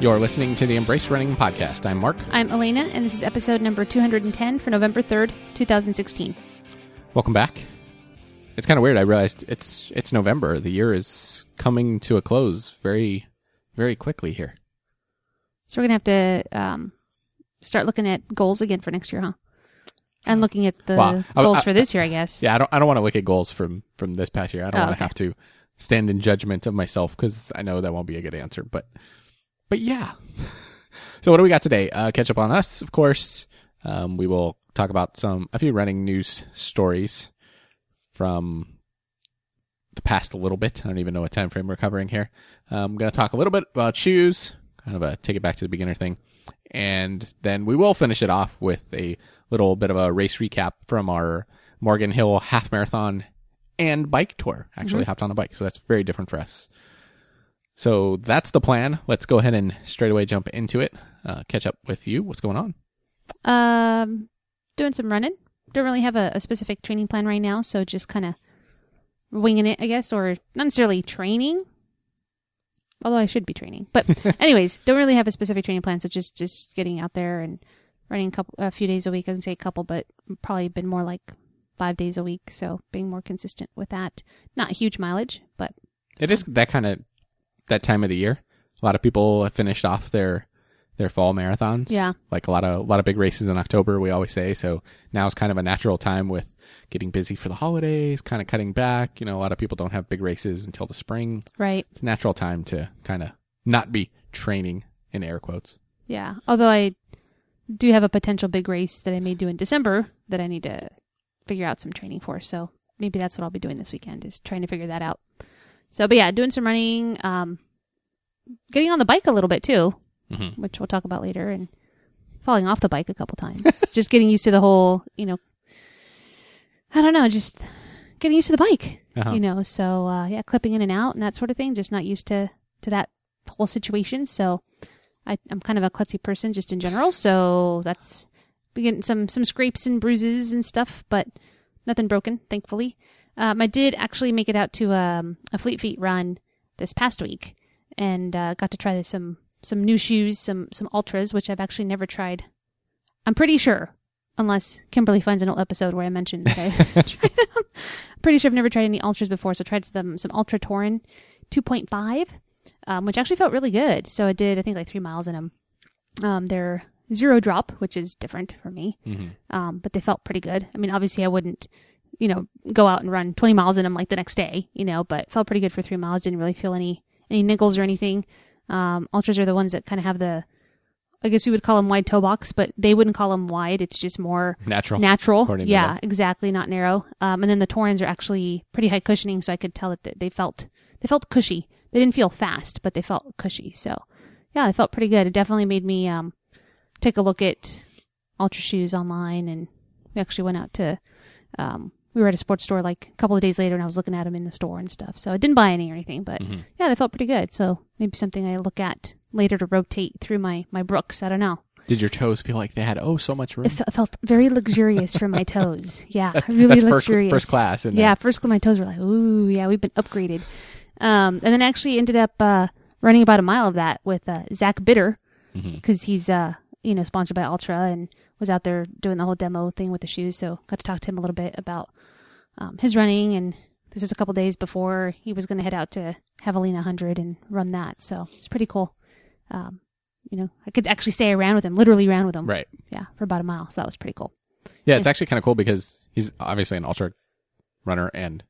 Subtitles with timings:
[0.00, 1.86] You're listening to the Embrace Running Podcast.
[1.86, 2.16] I'm Mark.
[2.30, 6.34] I'm Elena, and this is episode number 210 for November 3rd, 2016.
[7.14, 7.58] Welcome back.
[8.56, 8.96] It's kind of weird.
[8.98, 10.60] I realized it's it's November.
[10.60, 13.26] The year is coming to a close very,
[13.76, 14.54] very quickly here.
[15.68, 16.92] So we're going to have to um,
[17.62, 19.32] start looking at goals again for next year, huh?
[20.26, 22.42] And looking at the Well, I- goals I- for this year, I guess.
[22.42, 24.64] Yeah, I don't I don't want to look at goals from from this past year.
[24.66, 25.04] I don't Oh, want to okay.
[25.04, 25.34] have to
[25.78, 28.62] stand in judgment of myself because I know that won't be a good answer.
[28.64, 28.86] But
[29.68, 30.12] but yeah.
[31.20, 31.90] so what do we got today?
[31.90, 33.46] Uh, catch up on us, of course.
[33.84, 37.30] Um, we will talk about some a few running news stories
[38.12, 38.78] from
[39.94, 40.84] the past a little bit.
[40.84, 42.30] I don't even know what time frame we're covering here.
[42.70, 44.54] Um, I'm going to talk a little bit about shoes,
[44.84, 46.16] kind of a take it back to the beginner thing,
[46.70, 49.16] and then we will finish it off with a
[49.50, 51.46] little bit of a race recap from our
[51.80, 53.24] Morgan Hill half marathon
[53.78, 54.68] and bike tour.
[54.76, 56.68] Actually, hopped on a bike, so that's very different for us.
[57.74, 59.00] So that's the plan.
[59.06, 60.94] Let's go ahead and straight away jump into it.
[61.24, 62.22] Uh, catch up with you.
[62.22, 62.74] What's going on?
[63.44, 64.28] Um,
[64.76, 65.36] doing some running.
[65.72, 68.34] Don't really have a, a specific training plan right now, so just kind of
[69.32, 71.64] winging it, I guess, or not necessarily training.
[73.04, 74.06] Although I should be training, but
[74.40, 76.00] anyways, don't really have a specific training plan.
[76.00, 77.58] So just just getting out there and
[78.08, 79.28] running a couple a few days a week.
[79.28, 80.06] I wouldn't say a couple, but
[80.42, 81.32] probably been more like
[81.76, 82.50] five days a week.
[82.50, 84.22] So being more consistent with that.
[84.56, 85.72] Not huge mileage, but
[86.18, 87.00] It is that kind of
[87.68, 88.40] that time of the year.
[88.82, 90.46] A lot of people have finished off their
[90.96, 91.90] their fall marathons.
[91.90, 92.12] Yeah.
[92.30, 93.98] like a lot of a lot of big races in October.
[93.98, 94.82] We always say so.
[95.12, 96.54] Now is kind of a natural time with
[96.90, 99.20] getting busy for the holidays, kind of cutting back.
[99.20, 101.42] You know, a lot of people don't have big races until the spring.
[101.58, 101.84] right.
[101.90, 103.30] It's a natural time to kind of
[103.64, 105.78] not be training in air quotes.
[106.06, 106.34] Yeah.
[106.46, 106.94] Although I
[107.74, 110.64] do have a potential big race that I may do in December that I need
[110.64, 110.90] to
[111.46, 112.38] figure out some training for.
[112.40, 115.18] So maybe that's what I'll be doing this weekend is trying to figure that out.
[115.94, 117.60] So, but yeah, doing some running, um,
[118.72, 119.94] getting on the bike a little bit too,
[120.32, 120.58] Mhm.
[120.58, 121.68] which we'll talk about later, and
[122.42, 123.62] falling off the bike a couple times.
[123.92, 125.38] just getting used to the whole, you know,
[126.92, 127.58] I don't know, just
[128.18, 129.32] getting used to the bike, Uh-huh.
[129.34, 129.62] you know.
[129.62, 131.76] So uh, yeah, clipping in and out and that sort of thing.
[131.76, 132.50] Just not used to
[132.82, 133.10] to that
[133.48, 134.26] whole situation.
[134.26, 134.62] So
[135.26, 138.28] I, I'm kind of a klutzy person just in general, so that's
[138.74, 141.28] we getting some some scrapes and bruises and stuff, but
[141.86, 142.96] nothing broken, thankfully.
[143.36, 146.38] Um, I did actually make it out to um, a Fleet Feet run
[146.76, 147.54] this past week,
[147.98, 151.86] and uh, got to try some some new shoes, some some Altras, which I've actually
[151.86, 152.44] never tried.
[153.26, 153.94] I'm pretty sure,
[154.38, 156.70] unless Kimberly finds an old episode where I mentioned that I
[157.02, 157.46] tried them.
[157.56, 160.58] I'm pretty sure I've never tried any Altras before, so I tried some some Altra
[160.58, 161.00] Torin
[161.50, 162.26] 2.5
[162.86, 164.06] um, which actually felt really good.
[164.06, 165.52] So I did, I think, like three miles in them.
[166.22, 169.26] Um, they're zero drop, which is different for me, Mm-hmm.
[169.50, 170.66] um, but they felt pretty good.
[170.74, 171.66] I mean, obviously, I wouldn't,
[172.18, 174.84] you know, go out and run 20 miles in them like the next day, you
[174.84, 176.22] know, but felt pretty good for three miles.
[176.22, 178.24] Didn't really feel any any niggles or anything.
[178.68, 180.44] Um, Altras are the ones that kind of have the,
[181.22, 183.80] I guess we would call them wide toe box, but they wouldn't call them wide.
[183.82, 185.00] It's just more Natural.
[185.00, 185.60] natural.
[185.60, 187.06] Yeah, exactly, not narrow.
[187.20, 190.18] Um, and then the Torins are actually pretty high cushioning, so I could tell that
[190.18, 190.68] they felt
[191.00, 191.68] they felt cushy.
[191.92, 193.70] They didn't feel fast, but they felt cushy.
[193.70, 194.02] So
[194.54, 195.26] yeah, they felt pretty good.
[195.26, 196.32] It definitely made me um,
[197.00, 197.84] take a look at
[198.38, 199.68] Altra shoes online, and
[200.14, 200.98] we actually went out to
[201.58, 203.86] um, we were at a sports store like a couple of days later, and I
[203.86, 205.18] was looking at them in the store and stuff.
[205.18, 206.60] So I didn't buy any or anything, but Mm-hmm.
[206.78, 207.52] yeah, they felt pretty good.
[207.52, 211.22] So maybe something I look at later to rotate through my my Brooks.
[211.22, 211.60] I don't know.
[211.86, 213.66] Did your toes feel like they had oh so much room?
[213.66, 216.06] It fe- felt very luxurious for my toes.
[216.08, 217.30] Yeah, really That's luxurious.
[217.30, 217.84] first class.
[217.84, 220.40] Isn't Yeah, first first my toes were like, ooh, yeah, we've been upgraded.
[221.00, 222.68] Um, and then I actually ended up uh,
[223.00, 225.18] running about a mile of that with uh, Zach Bitter
[225.52, 228.08] because he's uh, you know sponsored by Altra and
[228.44, 230.36] was out there doing the whole demo thing with the shoes.
[230.36, 231.90] So got to talk to him a little bit about
[232.58, 233.54] um, his running and.
[233.90, 237.16] This was a couple days before he was going to head out to Javelina 100
[237.16, 238.02] and run that.
[238.02, 238.92] So it's pretty cool.
[239.52, 239.78] Um,
[240.30, 242.44] you know, I could actually stay around with him, literally around with him.
[242.44, 242.66] Right.
[242.90, 243.70] Yeah, for about a mile.
[243.70, 244.32] So that was pretty cool.
[244.84, 247.12] Yeah, it's actually kind of cool because he's obviously an ultra
[247.84, 248.42] runner, and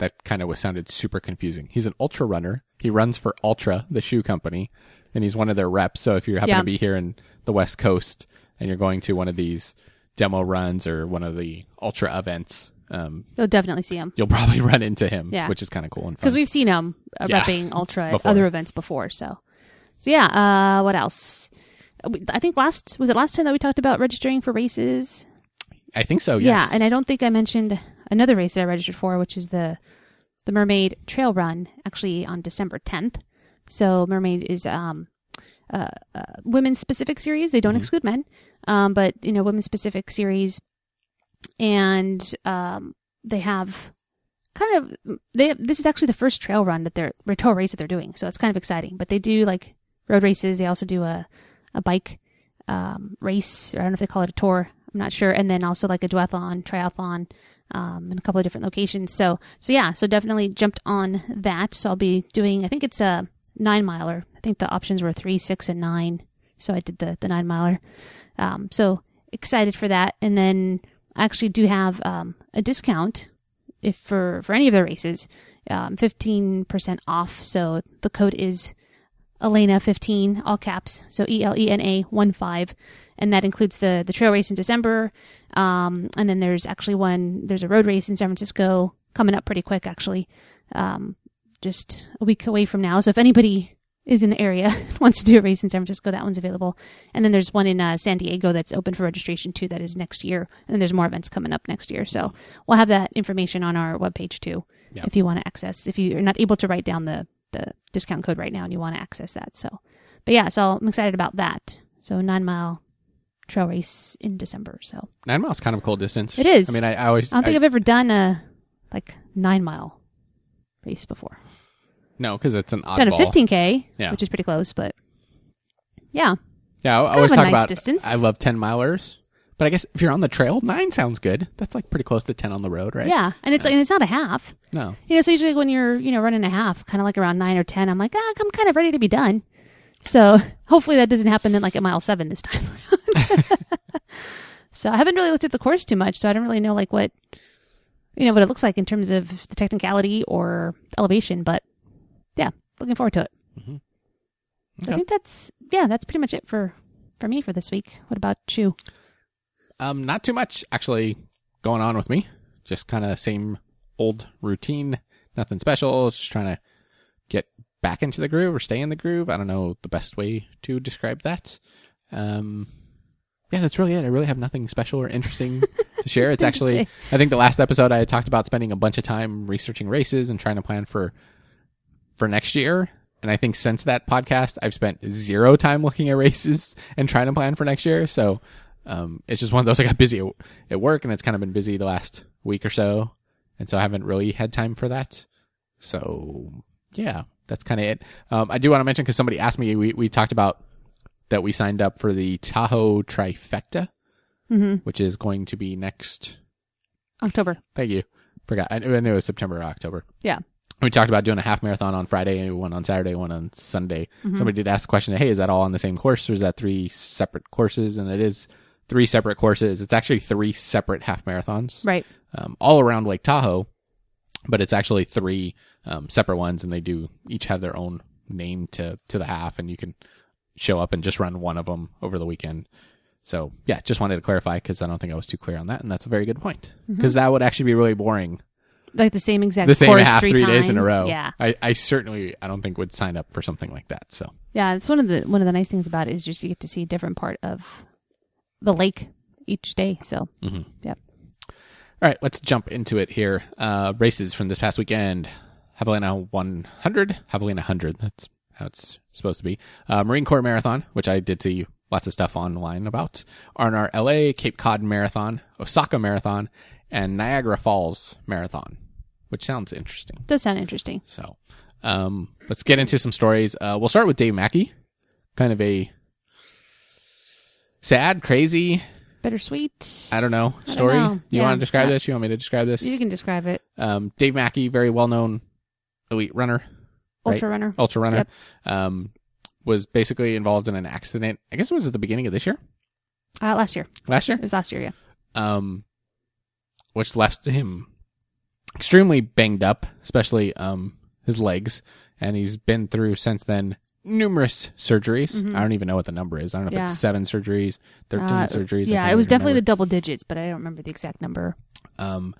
[0.00, 1.68] that kind of was sounded super confusing.
[1.70, 2.64] He's an ultra runner.
[2.78, 4.70] He runs for Altra, the shoe company,
[5.14, 6.00] and he's one of their reps.
[6.00, 6.58] So if you happen Yeah.
[6.58, 7.14] to be here in
[7.44, 8.26] the West Coast
[8.58, 9.74] and you're going to one of these
[10.16, 14.12] demo runs or one of the Altra events, um, You'll definitely see him.
[14.16, 15.48] you'll probably run into him, Yeah.
[15.48, 16.20] which is kind of cool and fun.
[16.22, 17.40] because we've seen him uh, Yeah.
[17.42, 19.08] repping Altra at other events before.
[19.10, 19.38] So,
[19.98, 20.26] so yeah.
[20.26, 21.50] Uh, what else?
[22.30, 25.26] I think last was it last time that we talked about registering for races.
[25.94, 26.38] I think so.
[26.38, 27.78] Yeah, Oh, and I don't think I mentioned
[28.10, 29.78] another race that I registered for, which is the
[30.46, 33.16] the Mermaid Trail Run, actually on December 10th.
[33.68, 35.08] So Mermaid is um,
[35.72, 37.52] uh, uh, women's specific series.
[37.52, 38.24] They don't exclude men,
[38.66, 40.60] um, but you know, women's specific series,
[41.58, 43.92] and um, they have
[44.54, 45.52] kind of they.
[45.52, 48.14] This is actually the first trail run that they're or trail race that they're doing,
[48.14, 48.96] so it's kind of exciting.
[48.96, 49.74] But they do like
[50.08, 50.58] road races.
[50.58, 51.26] They also do a
[51.74, 52.18] a bike
[52.66, 53.74] um, race.
[53.74, 54.68] I don't know if they call it a tour.
[54.92, 55.30] I'm not sure.
[55.30, 57.30] And then also like a duathlon, triathlon,
[57.72, 59.14] um, in a couple of different locations.
[59.14, 61.74] So so yeah, so definitely jumped on that.
[61.74, 62.64] So I'll be doing.
[62.64, 64.24] I think it's a nine miler.
[64.36, 66.22] I think the options were three, six, and nine.
[66.56, 67.80] So I did the the nine miler.
[68.38, 69.02] Um, so
[69.32, 70.14] excited for that.
[70.20, 70.80] And then
[71.16, 73.28] I actually do have um, a discount
[73.82, 75.28] if for for any of the races,
[75.70, 77.42] um, fifteen percent off.
[77.42, 78.74] So the code is
[79.42, 81.04] Elena fifteen, all caps.
[81.08, 82.74] So E L E N A one five,
[83.18, 85.12] and that includes the the trail race in December.
[85.54, 87.46] Um, and then there's actually one.
[87.46, 90.28] There's a road race in San Francisco coming up pretty quick, actually.
[90.72, 91.16] Um,
[91.62, 93.00] just a week away from now.
[93.00, 93.72] So if anybody
[94.06, 96.76] is in the area wants to do a race in San Francisco, that one's available.
[97.12, 99.68] And then there's one in uh, San Diego that's open for registration too.
[99.68, 100.48] That is next year.
[100.66, 102.04] And then there's more events coming up next year.
[102.06, 102.32] So
[102.66, 105.04] we'll have that information on our webpage too, Yeah.
[105.06, 105.86] if you want to access.
[105.86, 108.78] If you're not able to write down the the discount code right now and you
[108.78, 109.56] want to access that.
[109.56, 109.68] So,
[110.24, 111.80] but yeah, so I'm excited about that.
[112.02, 112.82] So nine mile
[113.48, 114.78] trail race in December.
[114.82, 116.38] So Nine miles kind of a cool distance.
[116.38, 116.68] It is.
[116.68, 118.42] I mean, I, I always I don't think I- I've ever done a
[118.92, 120.00] like nine mile
[120.84, 121.38] race before.
[122.18, 122.96] no because it's an oddball.
[122.96, 124.10] Done a 15k, Yeah.
[124.12, 124.94] which is pretty close, but
[126.12, 126.34] yeah,
[126.82, 127.68] Yeah, I, I always talk nice about.
[127.68, 128.04] distance.
[128.06, 129.18] I love ten milers,
[129.60, 131.46] but I guess if you're on the trail, nine sounds good.
[131.58, 133.06] That's like pretty close to ten on the road, right?
[133.06, 134.56] yeah, and it's and it's not a half.
[134.72, 134.96] No.
[135.06, 137.36] You know, so usually when you're you know running a half, kind of like around
[137.36, 139.42] nine or ten, I'm like, ah, I'm kind of ready to be done.
[140.00, 142.64] So hopefully that doesn't happen then like at mile seven this time.
[144.72, 146.72] so I haven't really looked at the course too much, so I don't really know
[146.72, 147.12] like what
[148.16, 151.62] you know what it looks like in terms of the technicality or elevation, but
[152.34, 152.48] yeah,
[152.80, 153.32] looking forward to it.
[154.86, 156.72] So I think that's yeah, that's pretty much it for
[157.18, 158.00] for me for this week.
[158.08, 158.74] What about you?
[159.80, 161.16] Um, not too much actually
[161.62, 162.28] going on with me.
[162.64, 163.58] Just kind of same
[163.98, 165.00] old routine.
[165.36, 166.10] Nothing special.
[166.10, 166.58] Just trying to
[167.28, 167.46] get
[167.82, 169.30] back into the groove or stay in the groove.
[169.30, 171.58] I don't know the best way to describe that.
[172.12, 172.68] Um,
[173.50, 174.04] yeah, that's really it.
[174.04, 175.62] I really have nothing special or interesting
[176.02, 176.30] to share.
[176.30, 176.80] It's actually.
[177.10, 180.30] I think the last episode I talked about spending a bunch of time researching races
[180.30, 181.12] and trying to plan for
[182.16, 182.90] for next year.
[183.22, 187.26] And I think since that podcast, I've spent zero time looking at races and trying
[187.26, 188.06] to plan for next year.
[188.06, 188.40] So
[188.90, 190.26] um, it's just one of those I got busy at,
[190.70, 193.12] at work, and it's kind of been busy the last week or so,
[193.58, 195.24] and so I haven't really had time for that.
[195.78, 196.52] So
[196.94, 198.02] yeah, that's kind of it.
[198.30, 200.62] Um, I do want to mention because somebody asked me, we we talked about
[201.30, 203.88] that we signed up for the Tahoe Trifecta,
[204.50, 204.74] Mm-hmm.
[204.82, 206.38] which is going to be next.
[207.22, 207.58] October.
[207.76, 208.02] Thank you.
[208.48, 208.66] Forgot.
[208.72, 210.04] I knew, I knew it was September or October.
[210.22, 210.40] Yeah.
[210.82, 214.08] We talked about doing a half marathon on Friday, one on Saturday, one on Sunday.
[214.24, 214.36] Mm-hmm.
[214.36, 216.40] Somebody did ask the question, hey, is that all on the same course or is
[216.40, 217.96] that three separate courses?
[217.96, 218.48] And it is
[218.90, 219.80] three separate courses.
[219.80, 222.04] It's actually three separate half marathons, Right.
[222.34, 223.66] um, all around Lake Tahoe,
[224.48, 225.54] but it's actually three
[225.86, 229.58] um, separate ones and they do each have their own name to, to the half
[229.58, 229.94] and you can
[230.56, 232.68] show up and just run one of them over the weekend.
[233.22, 235.68] So yeah, just wanted to clarify because I don't think I was too clear on
[235.68, 235.82] that.
[235.82, 238.40] And that's a very good point because that would actually be really boring
[238.94, 241.06] Like the same exact the same course half three, three, days in a row.
[241.06, 241.30] Yeah.
[241.38, 244.10] I, I certainly I don't think would sign up for something like that.
[244.10, 246.42] So Yeah, it's one of the one of the nice things about it is just
[246.42, 247.62] you get to see a different part of
[248.62, 249.08] the lake
[249.46, 249.98] each day.
[250.02, 250.28] So
[250.82, 250.98] yep.
[251.48, 251.54] all
[252.00, 253.42] right, let's jump into it here.
[253.58, 255.28] Uh, races from this past weekend:
[255.80, 257.96] Javelina 100, Javelina 100.
[257.98, 259.58] That's how it's supposed to be.
[259.88, 263.24] Uh, Marine Corps Marathon, which I did see lots of stuff online about.
[263.56, 266.48] R&R LA, Cape Cod Marathon, Osaka Marathon,
[266.90, 268.76] and Niagara Falls Marathon,
[269.28, 270.24] which sounds interesting.
[270.26, 271.02] Does sound interesting.
[271.04, 271.36] So,
[271.82, 273.56] um, let's get into some stories.
[273.60, 274.72] Uh, we'll start with Dave Mackey,
[275.36, 275.90] kind of a
[277.82, 278.82] sad, crazy,
[279.22, 280.08] Bittersweet.
[280.12, 280.94] I don't know don't story.
[280.94, 281.20] know.
[281.30, 281.42] You Yeah.
[281.42, 281.94] want to describe Yeah.
[281.94, 282.08] this?
[282.08, 282.82] You want me to describe this?
[282.82, 283.62] You can describe it.
[283.76, 285.42] Um, Dave Mackey, very well known
[286.10, 286.62] elite runner,
[287.26, 287.34] Right.
[287.34, 287.74] Ultra runner.
[287.78, 288.28] ultra runner, Yep.
[288.64, 289.10] um,
[289.64, 291.38] was basically involved in an accident.
[291.52, 292.58] I guess it was at the beginning of this year,
[293.42, 293.86] Uh, last year.
[294.08, 294.90] last year, It was last year, yeah.
[295.34, 295.84] um,
[296.94, 297.86] which left him
[298.74, 300.96] extremely banged up, especially um,
[301.26, 301.82] his legs,
[302.20, 305.36] and he's been through since then numerous surgeries.
[305.54, 306.54] I don't even know what the number is.
[306.54, 306.84] I don't know if Mm-hmm.
[306.86, 307.78] It's seven surgeries,
[308.08, 308.86] thirteen Uh, surgeries.
[308.86, 309.60] Yeah, it was definitely remember.
[309.60, 311.56] the double digits, but I don't remember the exact number.
[311.98, 312.34] Um,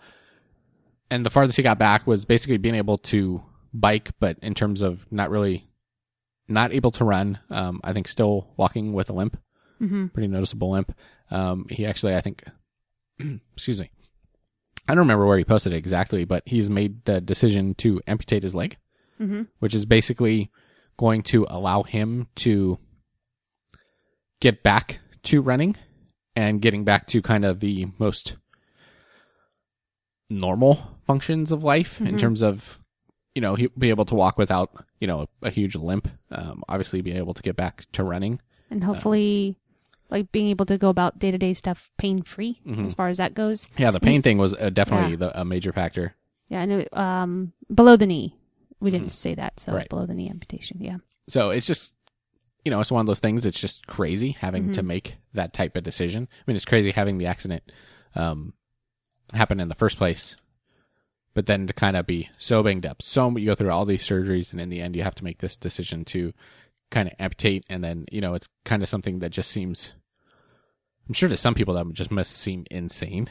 [1.10, 3.42] and the farthest he got back was basically being able to
[3.74, 5.68] bike, but in terms of not really,
[6.48, 7.38] not able to run.
[7.50, 9.38] Um, I think still walking with a limp,
[9.82, 10.08] Mm-hmm.
[10.08, 10.94] pretty noticeable limp.
[11.30, 12.44] Um, he actually, I think,
[13.54, 13.90] excuse me,
[14.88, 18.42] I don't remember where he posted it exactly, but he's made the decision to amputate
[18.42, 18.76] his leg,
[19.20, 19.42] Mm-hmm.
[19.58, 20.50] which is basically
[21.00, 22.78] going to allow him to
[24.38, 25.74] get back to running
[26.36, 28.36] and getting back to kind of the most
[30.28, 32.78] normal functions of life in terms of
[33.34, 36.08] you know, he'll be able to walk without, you know, a, a huge limp.
[36.32, 38.40] Um, obviously being able to get back to running.
[38.70, 39.56] and hopefully,
[40.10, 42.86] like being able to go about day to day stuff pain free Mm-hmm.
[42.86, 43.68] as far as that goes.
[43.78, 45.16] Yeah, the pain thing was uh, definitely Yeah.
[45.30, 46.16] the, a major factor.
[46.48, 48.36] Yeah, and it, um, below the knee,
[48.80, 49.76] we didn't say that, so Mm-hmm.
[49.76, 49.88] Right.
[49.88, 50.78] below the knee amputation.
[50.80, 51.94] Yeah, So it's just,
[52.64, 53.46] you know, it's one of those things.
[53.46, 54.72] It's just crazy having Mm-hmm.
[54.72, 56.28] to make that type of decision.
[56.30, 57.70] I mean, it's crazy having the accident
[58.14, 58.54] um,
[59.32, 60.36] happen in the first place,
[61.34, 64.06] but then to kind of be so banged up, so you go through all these
[64.06, 66.32] surgeries, and in the end, you have to make this decision to
[66.90, 69.94] kind of amputate, and then you know, it's kind of something that just seems.
[71.06, 73.28] I'm sure to some people that just must seem insane.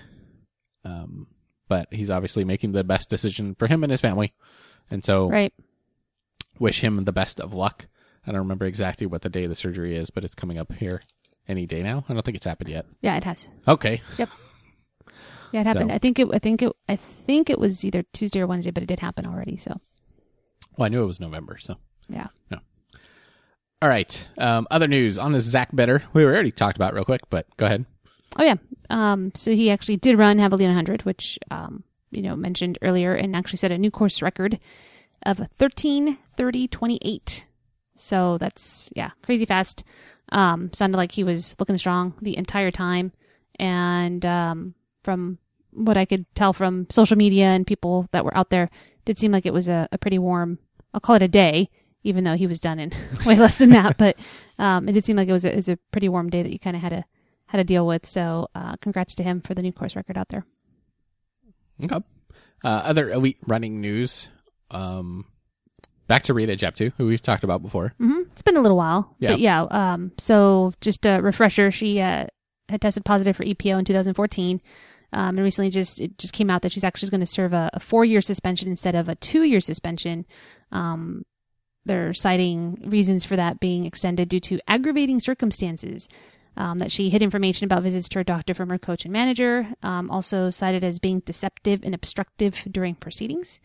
[0.85, 1.27] Um,
[1.67, 4.33] but he's obviously making the best decision for him and his family,
[4.91, 5.53] and so right.
[6.59, 7.87] wish him the best of luck.
[8.25, 10.71] I don't remember exactly what the day of the surgery is, but it's coming up
[10.73, 11.01] here
[11.47, 12.05] any day now.
[12.07, 12.85] I don't think it's happened yet.
[13.01, 13.49] Yeah, it has.
[13.67, 14.01] Okay.
[14.17, 14.29] Yep.
[15.51, 15.89] Yeah, it happened.
[15.89, 16.27] So- I think it.
[16.31, 16.71] I think it.
[16.87, 19.57] I think it was either Tuesday or Wednesday, but it did happen already.
[19.57, 19.79] So
[20.77, 21.77] Well, I knew it was November, so.
[22.07, 22.27] yeah.
[23.81, 24.27] All right.
[24.37, 26.03] Um, other news on this Zach Bitter.
[26.11, 27.85] We already talked about real quick, but go ahead.
[28.37, 28.55] Oh yeah.
[28.89, 29.31] Um.
[29.35, 33.57] So he actually did run Javelina 100, which um you know mentioned earlier, and actually
[33.57, 34.59] set a new course record
[35.23, 37.45] of 13:30:28.
[37.95, 39.83] So that's yeah, crazy fast.
[40.31, 43.11] Um, sounded like he was looking strong the entire time,
[43.59, 45.39] and um, from
[45.71, 48.69] what I could tell from social media and people that were out there,
[49.05, 50.59] did seem like it was a, a pretty warm.
[50.93, 51.69] I'll call it a day,
[52.03, 52.91] even though he was done in
[53.25, 53.97] way less than that.
[53.97, 54.17] But
[54.57, 56.51] um, it did seem like it was a, it was a pretty warm day that
[56.51, 57.05] you kind of had to
[57.47, 58.05] had to deal with.
[58.05, 60.45] So, uh, congrats to him for the new course record out there.
[61.83, 61.99] Okay.
[62.63, 64.27] Uh, other elite running news.
[64.71, 65.25] Um,
[66.07, 67.93] back to Rita Jeptoo, who we've talked about before.
[67.97, 69.31] hmm It's been a little while, Yeah.
[69.31, 69.61] but yeah.
[69.63, 72.27] Um, so just a refresher, she uh,
[72.67, 74.59] had tested positive for EPO in 2014,
[75.13, 77.69] um, and recently just it just came out that she's actually going to serve a,
[77.73, 80.25] a four year suspension instead of a two year suspension.
[80.71, 81.23] Um,
[81.85, 86.07] they're citing reasons for that being extended due to aggravating circumstances.
[86.57, 89.67] Um, that she hid information about visits to her doctor from her coach and manager.
[89.81, 93.61] Um, also cited as being deceptive and obstructive during proceedings.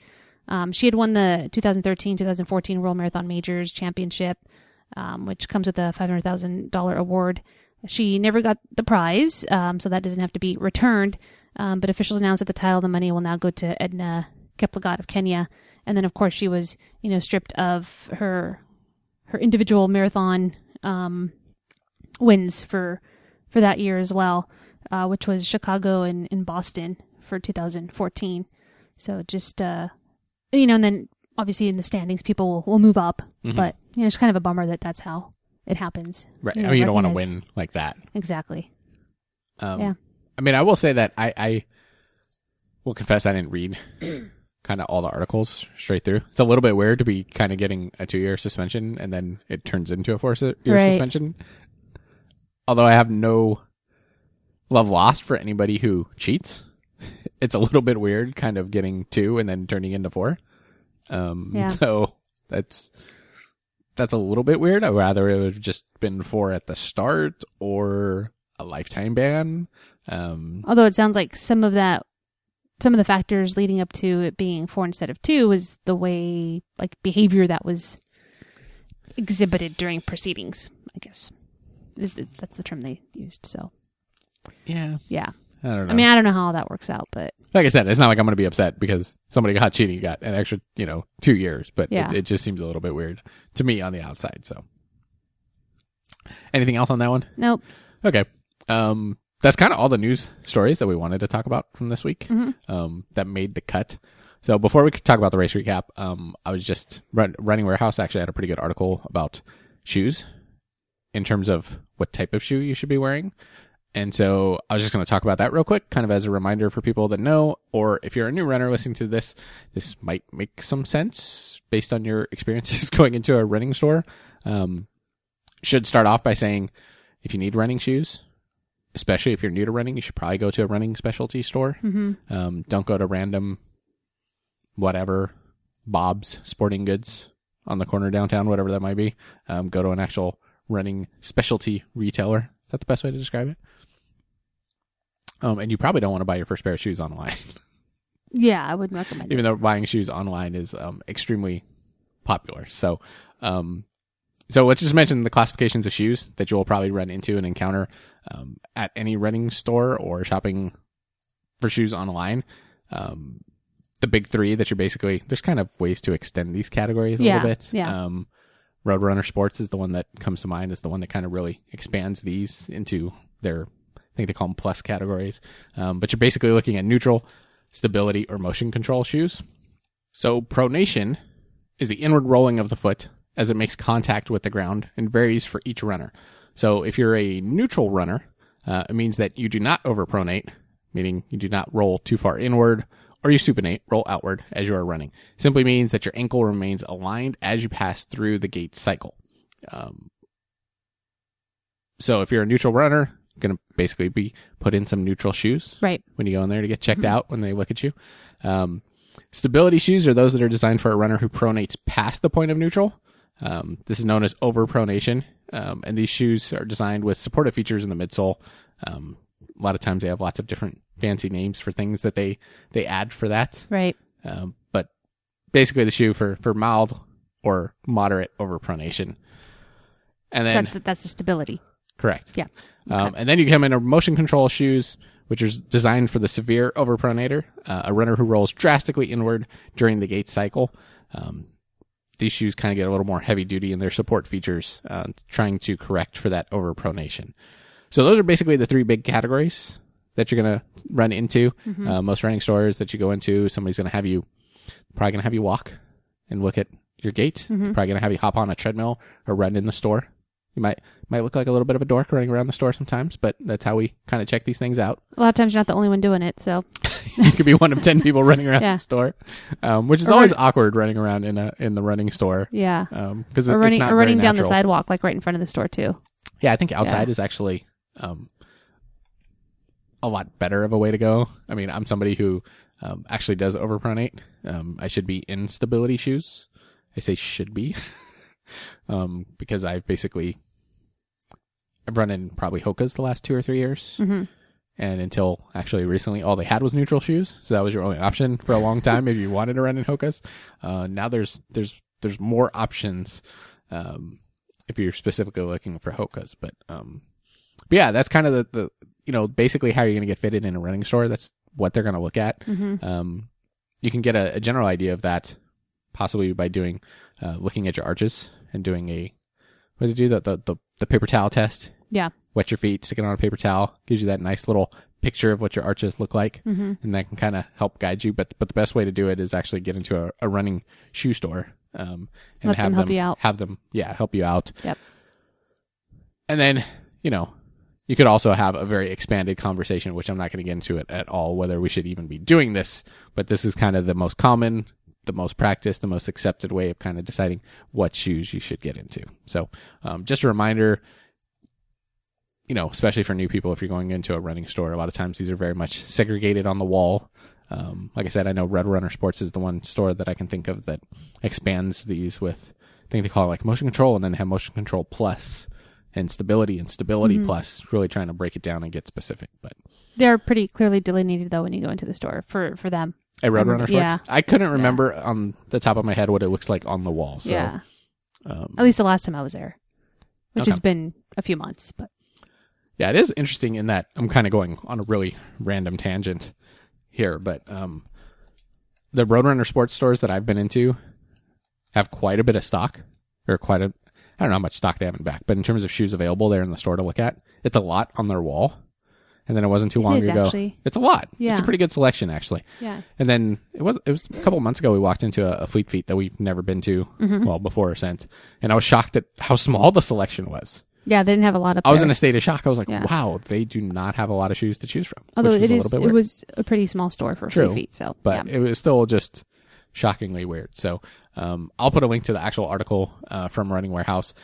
[0.46, 4.38] Um, she had won the 2013-2014 World Marathon Majors Championship,
[4.96, 7.42] um, which comes with a $500,000 award.
[7.86, 11.18] She never got the prize, um, so that doesn't have to be returned.
[11.56, 14.98] Um, but officials announced that the title the money will now go to Edna Kiplagat
[14.98, 15.48] of Kenya.
[15.86, 18.60] And then, of course, she was, you know, stripped of her
[19.26, 21.32] her individual marathon um,
[22.20, 23.00] wins for
[23.48, 24.48] for that year as well,
[24.90, 28.46] uh, which was Chicago and, and Boston for 2014.
[28.96, 29.88] So just uh,
[30.52, 33.56] you know, and then obviously in the standings, people will, will move up, Mhm.
[33.56, 35.30] but you know, it's kind of a bummer that that's how
[35.66, 36.26] it happens.
[36.42, 36.56] Right.
[36.56, 37.96] You I mean, you don't want to win like that.
[38.14, 38.70] Exactly.
[39.58, 39.94] Um, Yeah.
[40.36, 41.64] I mean, I will say that I, I
[42.84, 43.78] will confess I didn't read
[44.64, 46.20] kind of all the articles straight through.
[46.30, 49.12] It's a little bit weird to be kind of getting a two year suspension and
[49.12, 50.90] then it turns into a four year Right.
[50.90, 51.34] suspension.
[52.66, 53.60] Although I have no
[54.70, 56.64] love lost for anybody who cheats.
[57.40, 60.38] It's a little bit weird kind of getting two and then turning into four.
[61.10, 61.68] Um, Yeah.
[61.80, 62.14] so
[62.48, 62.90] that's,
[63.96, 64.82] that's a little bit weird.
[64.82, 69.68] I'd rather it would have just been four at the start or a lifetime ban.
[70.08, 72.06] Um, Although it sounds like some of that,
[72.80, 75.96] some of the factors leading up to it being four instead of two was the
[75.96, 77.98] way, like behavior that was
[79.18, 80.70] exhibited during proceedings.
[80.94, 81.30] I guess
[81.96, 83.46] is that's the term they used.
[83.46, 83.70] So
[84.66, 85.30] yeah, yeah,
[85.62, 85.92] I don't know.
[85.92, 87.98] I mean, I don't know how all that works out, but like I said, it's
[87.98, 90.86] not like I'm going to be upset because somebody got cheating, got an extra, you
[90.86, 92.10] know, two years, but Yeah.
[92.10, 93.22] it, it just seems a little bit weird
[93.54, 94.40] to me on the outside.
[94.44, 94.64] So,
[96.52, 97.24] anything else on that one?
[97.36, 97.62] nope.
[98.04, 98.24] Okay.
[98.68, 101.88] Um, that's kind of all the news stories that we wanted to talk about from
[101.90, 102.28] this week.
[102.68, 103.98] Um, that made the cut.
[104.40, 107.64] So before we could talk about the race recap, um, I was just run, running
[107.66, 109.40] warehouse actually had a pretty good article about
[109.84, 110.24] shoes
[111.14, 113.32] in terms of what type of shoe you should be wearing.
[113.94, 116.24] And so I was just going to talk about that real quick, kind of as
[116.24, 119.36] a reminder for people that know, or if you're a new runner listening to this,
[119.72, 124.04] this might make some sense based on your experiences going into a running store.
[124.44, 124.88] Um,
[125.62, 126.70] should start off by saying
[127.22, 128.24] if you need running shoes,
[128.96, 131.78] especially if you're new to running, you should probably go to a running specialty store.
[131.80, 133.58] hmm Um, don't go to random,
[134.74, 135.30] whatever,
[135.86, 137.28] Bob's Sporting Goods
[137.66, 139.14] on the corner downtown, whatever that might be.
[139.48, 142.50] Um, go to an actual running specialty retailer.
[142.66, 143.58] Is that the best way to describe it?
[145.42, 147.36] Um, and you probably don't want to buy your first pair of shoes online,
[148.36, 149.34] Yeah, I wouldn't recommend it.
[149.34, 151.62] even though buying shoes online is um, extremely
[152.24, 152.66] popular.
[152.66, 152.98] So,
[153.42, 153.84] um,
[154.50, 157.46] so let's just mention the classifications of shoes that you will probably run into and
[157.46, 157.88] encounter
[158.30, 160.72] um, at any running store or shopping
[161.60, 162.42] for shoes online.
[162.90, 163.40] Um,
[164.00, 167.22] the big three that you're basically there's kind of ways to extend these categories a
[167.22, 167.68] Yeah, little bit.
[167.72, 168.04] yeah.
[168.04, 168.26] Um,
[168.86, 170.72] Roadrunner Sports is the one that comes to mind.
[170.72, 174.48] Is the one that kind of really expands these into their I think they call
[174.48, 175.40] them plus categories.
[175.76, 177.26] Um, but you're basically looking at neutral,
[177.72, 179.42] stability, or motion control shoes.
[180.12, 181.16] So pronation
[181.78, 185.10] is the inward rolling of the foot as it makes contact with the ground and
[185.10, 186.12] varies for each runner.
[186.54, 188.24] So if you're a neutral runner,
[188.66, 190.50] uh, it means that you do not overpronate,
[190.92, 192.86] meaning you do not roll too far inward,
[193.24, 195.10] or you supinate, roll outward as you are running.
[195.36, 199.14] Simply means that your ankle remains aligned as you pass through the gait cycle.
[199.72, 200.10] Um,
[202.00, 205.32] so if you're a neutral runner, you're going to basically be put in some neutral
[205.32, 206.02] shoes Right.
[206.16, 207.92] when you go in there to get checked out when they look at you.
[208.42, 208.82] Um,
[209.32, 212.50] stability shoes are those that are designed for a runner who pronates past the point
[212.50, 213.00] of neutral.
[213.40, 217.82] Um, this is known as overpronation, um, and these shoes are designed with supportive features
[217.82, 218.36] in the midsole.
[218.86, 219.16] Um,
[219.58, 222.38] a lot of times they have lots of different fancy names for things that they
[222.72, 223.66] they add for that.
[223.70, 223.96] Right.
[224.24, 224.88] Um, but
[225.52, 226.98] basically, the shoe for for mild
[227.42, 229.16] or moderate overpronation.
[230.32, 231.60] And then That, that's the stability.
[231.98, 232.32] Correct.
[232.34, 232.46] Yeah.
[232.90, 234.96] Um, and then you come in a motion control shoes,
[235.28, 239.46] which is designed for the severe overpronator, uh, a runner who rolls drastically inward
[239.76, 240.70] during the gait cycle.
[241.12, 241.46] Um,
[242.18, 245.04] these shoes kind of get a little more heavy duty in their support features, uh,
[245.28, 247.32] trying to correct for that overpronation.
[247.94, 249.78] So those are basically the three big categories
[250.16, 251.52] that you're going to run into.
[251.86, 254.26] Uh, most running stores that you go into, somebody's going to have you
[254.96, 255.72] probably going to have you walk
[256.28, 256.66] and look at
[256.98, 257.44] your gait.
[257.46, 258.98] Probably going to have you hop on a treadmill
[259.28, 260.08] or run in the store.
[260.56, 262.72] You might might look like a little bit of a dork running around the store
[262.72, 265.00] sometimes, but that's how we kind of check these things out.
[265.16, 266.40] A lot of times you're not the only one doing it.
[266.40, 266.64] So
[267.16, 268.74] you could be one of ten people running around Yeah.
[268.74, 269.14] the store,
[269.62, 272.48] um, which is Or always run- awkward running around in a in the running store
[272.50, 272.86] yeah.
[272.90, 275.46] because it's running not or running down the sidewalk like right in front of the
[275.46, 275.96] store too.
[276.40, 277.12] Yeah, I think outside Yeah.
[277.12, 278.26] is actually um,
[280.02, 281.28] a lot better of a way to go.
[281.48, 282.42] I mean, I'm somebody who
[282.82, 284.18] um, actually does overpronate.
[284.44, 286.48] Um, I should be in stability shoes.
[286.96, 287.74] I say should be
[288.88, 290.36] um, because I've basically
[291.88, 293.96] I've run in probably Hoka's the last two or three years.
[293.98, 294.28] Mhm.
[294.76, 297.98] And until actually recently, all they had was neutral shoes, so that was your only
[297.98, 300.20] option for a long time if you wanted to run in Hoka's.
[300.62, 303.22] Uh, now there's there's there's more options
[303.70, 304.18] um,
[304.66, 307.02] if you're specifically looking for Hoka's, but um,
[307.68, 308.70] but yeah, that's kind of the, the
[309.06, 311.08] you know basically how you're going to get fitted in a running store.
[311.08, 312.40] That's what they're going to look at.
[312.40, 312.84] Mm-hmm.
[312.84, 313.28] Um,
[313.80, 315.36] you can get a, a general idea of that
[315.92, 316.80] possibly by doing
[317.22, 319.14] uh, looking at your arches and doing a
[319.78, 321.70] what do you do the, the the the paper towel test.
[321.90, 322.08] Yeah.
[322.34, 324.72] Wet your feet, stick it on a paper towel, gives you that nice little
[325.02, 326.72] picture of what your arches look like, Mm-hmm.
[326.82, 328.12] and that can kind of help guide you.
[328.12, 330.64] But but the best way to do it is actually get into a, a running
[330.90, 332.08] shoe store um,
[332.42, 333.18] and Let have them help you out.
[333.20, 334.50] Have them, yeah, help you out.
[334.64, 334.78] Yep.
[336.28, 336.64] And then
[337.02, 337.32] you know
[337.86, 340.78] you could also have a very expanded conversation, which I'm not going to get into
[340.78, 342.84] it at all, whether we should even be doing this.
[343.14, 344.66] But this is kind of the most common,
[345.04, 347.40] the most practiced, the most accepted way of kind of deciding
[347.72, 349.04] what shoes you should get into.
[349.26, 349.48] So
[349.82, 350.80] um, just a reminder
[352.46, 354.88] you know, especially for new people, if you're going into a running store, a lot
[354.88, 357.10] of times these are very much segregated on the wall.
[357.50, 360.26] Um, like I said, I know Roadrunner Sports is the one store that I can
[360.26, 360.80] think of that
[361.22, 362.52] expands these with,
[362.84, 365.48] I think they call it like motion control, and then they have motion control plus
[365.94, 369.30] and stability and stability plus, really trying to break it down and get specific.
[369.42, 369.52] But
[369.96, 372.94] They're pretty clearly delineated though when you go into the store for for them.
[373.22, 373.98] a Red remember- Runner yeah.
[374.08, 376.90] I couldn't remember on the top of my head what it looks like on the
[376.90, 377.20] wall.
[377.20, 377.60] So, yeah.
[378.26, 379.56] um, At least the last time I was there,
[380.32, 380.50] which Okay.
[380.50, 381.70] has been a few months.
[381.72, 381.90] But
[382.76, 386.32] Yeah, it is interesting in that I'm kind of going on a really random tangent
[386.90, 387.84] here, but um,
[388.92, 390.76] the Roadrunner sports stores that I've been into
[391.72, 392.80] have quite a bit of stock,
[393.28, 393.72] or quite a
[394.18, 395.92] I don't know how much stock they have in back, but in terms of shoes
[395.92, 398.54] available there in the store to look at, it's a lot on their wall.
[399.26, 400.26] And then it wasn't too It long is, ago.
[400.26, 400.58] actually.
[400.66, 401.08] It's a lot.
[401.16, 401.30] Yeah.
[401.30, 402.42] It's a pretty good selection actually.
[402.60, 405.44] yeah, And then it was it was a couple months ago we walked into a,
[405.44, 407.24] a Fleet Feet that we've never been to, Mm-hmm.
[407.24, 408.06] well before or since,
[408.42, 410.62] and I was shocked at how small the selection was.
[410.84, 411.62] yeah, they didn't have a lot of.
[411.64, 412.42] I was in a state of shock.
[412.46, 412.84] I was like, Yeah.
[412.90, 415.02] wow, they do not have a lot of shoes to choose from.
[415.16, 415.94] Although it a is, little bit it weird.
[415.94, 417.74] was a pretty small store for True, Fleet Feet.
[417.74, 418.34] So, but yeah.
[418.34, 419.24] it was still just
[419.72, 420.50] shockingly weird.
[420.54, 420.82] So
[421.16, 424.14] um, I'll put a link to the actual article uh, from Running Warehouse.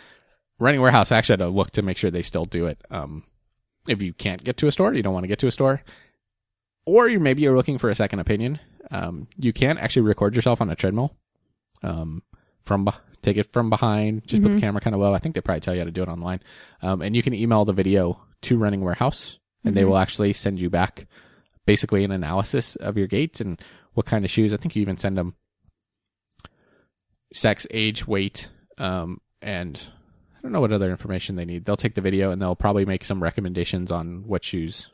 [0.58, 2.78] Running Warehouse I actually had to look to make sure they still do it.
[2.90, 3.24] Um,
[3.88, 5.82] if you can't get to a store, you don't want to get to a store,
[6.84, 10.60] or you maybe you're looking for a second opinion, um, you can actually record yourself
[10.60, 11.14] on a treadmill.
[11.82, 12.22] Um,
[12.64, 12.88] from
[13.22, 15.14] take it from behind, just put the camera kind of low.
[15.14, 16.40] I think they probably tell you how to do it online,
[16.82, 20.60] um, and you can email the video to Running Warehouse, and they will actually send
[20.60, 21.06] you back
[21.66, 23.60] basically an analysis of your gait and
[23.94, 24.52] what kind of shoes.
[24.52, 25.34] I think you even send them
[27.32, 29.86] sex, age, weight, um, and
[30.38, 31.64] I don't know what other information they need.
[31.64, 34.88] They'll take the video and they'll probably make some recommendations on what shoes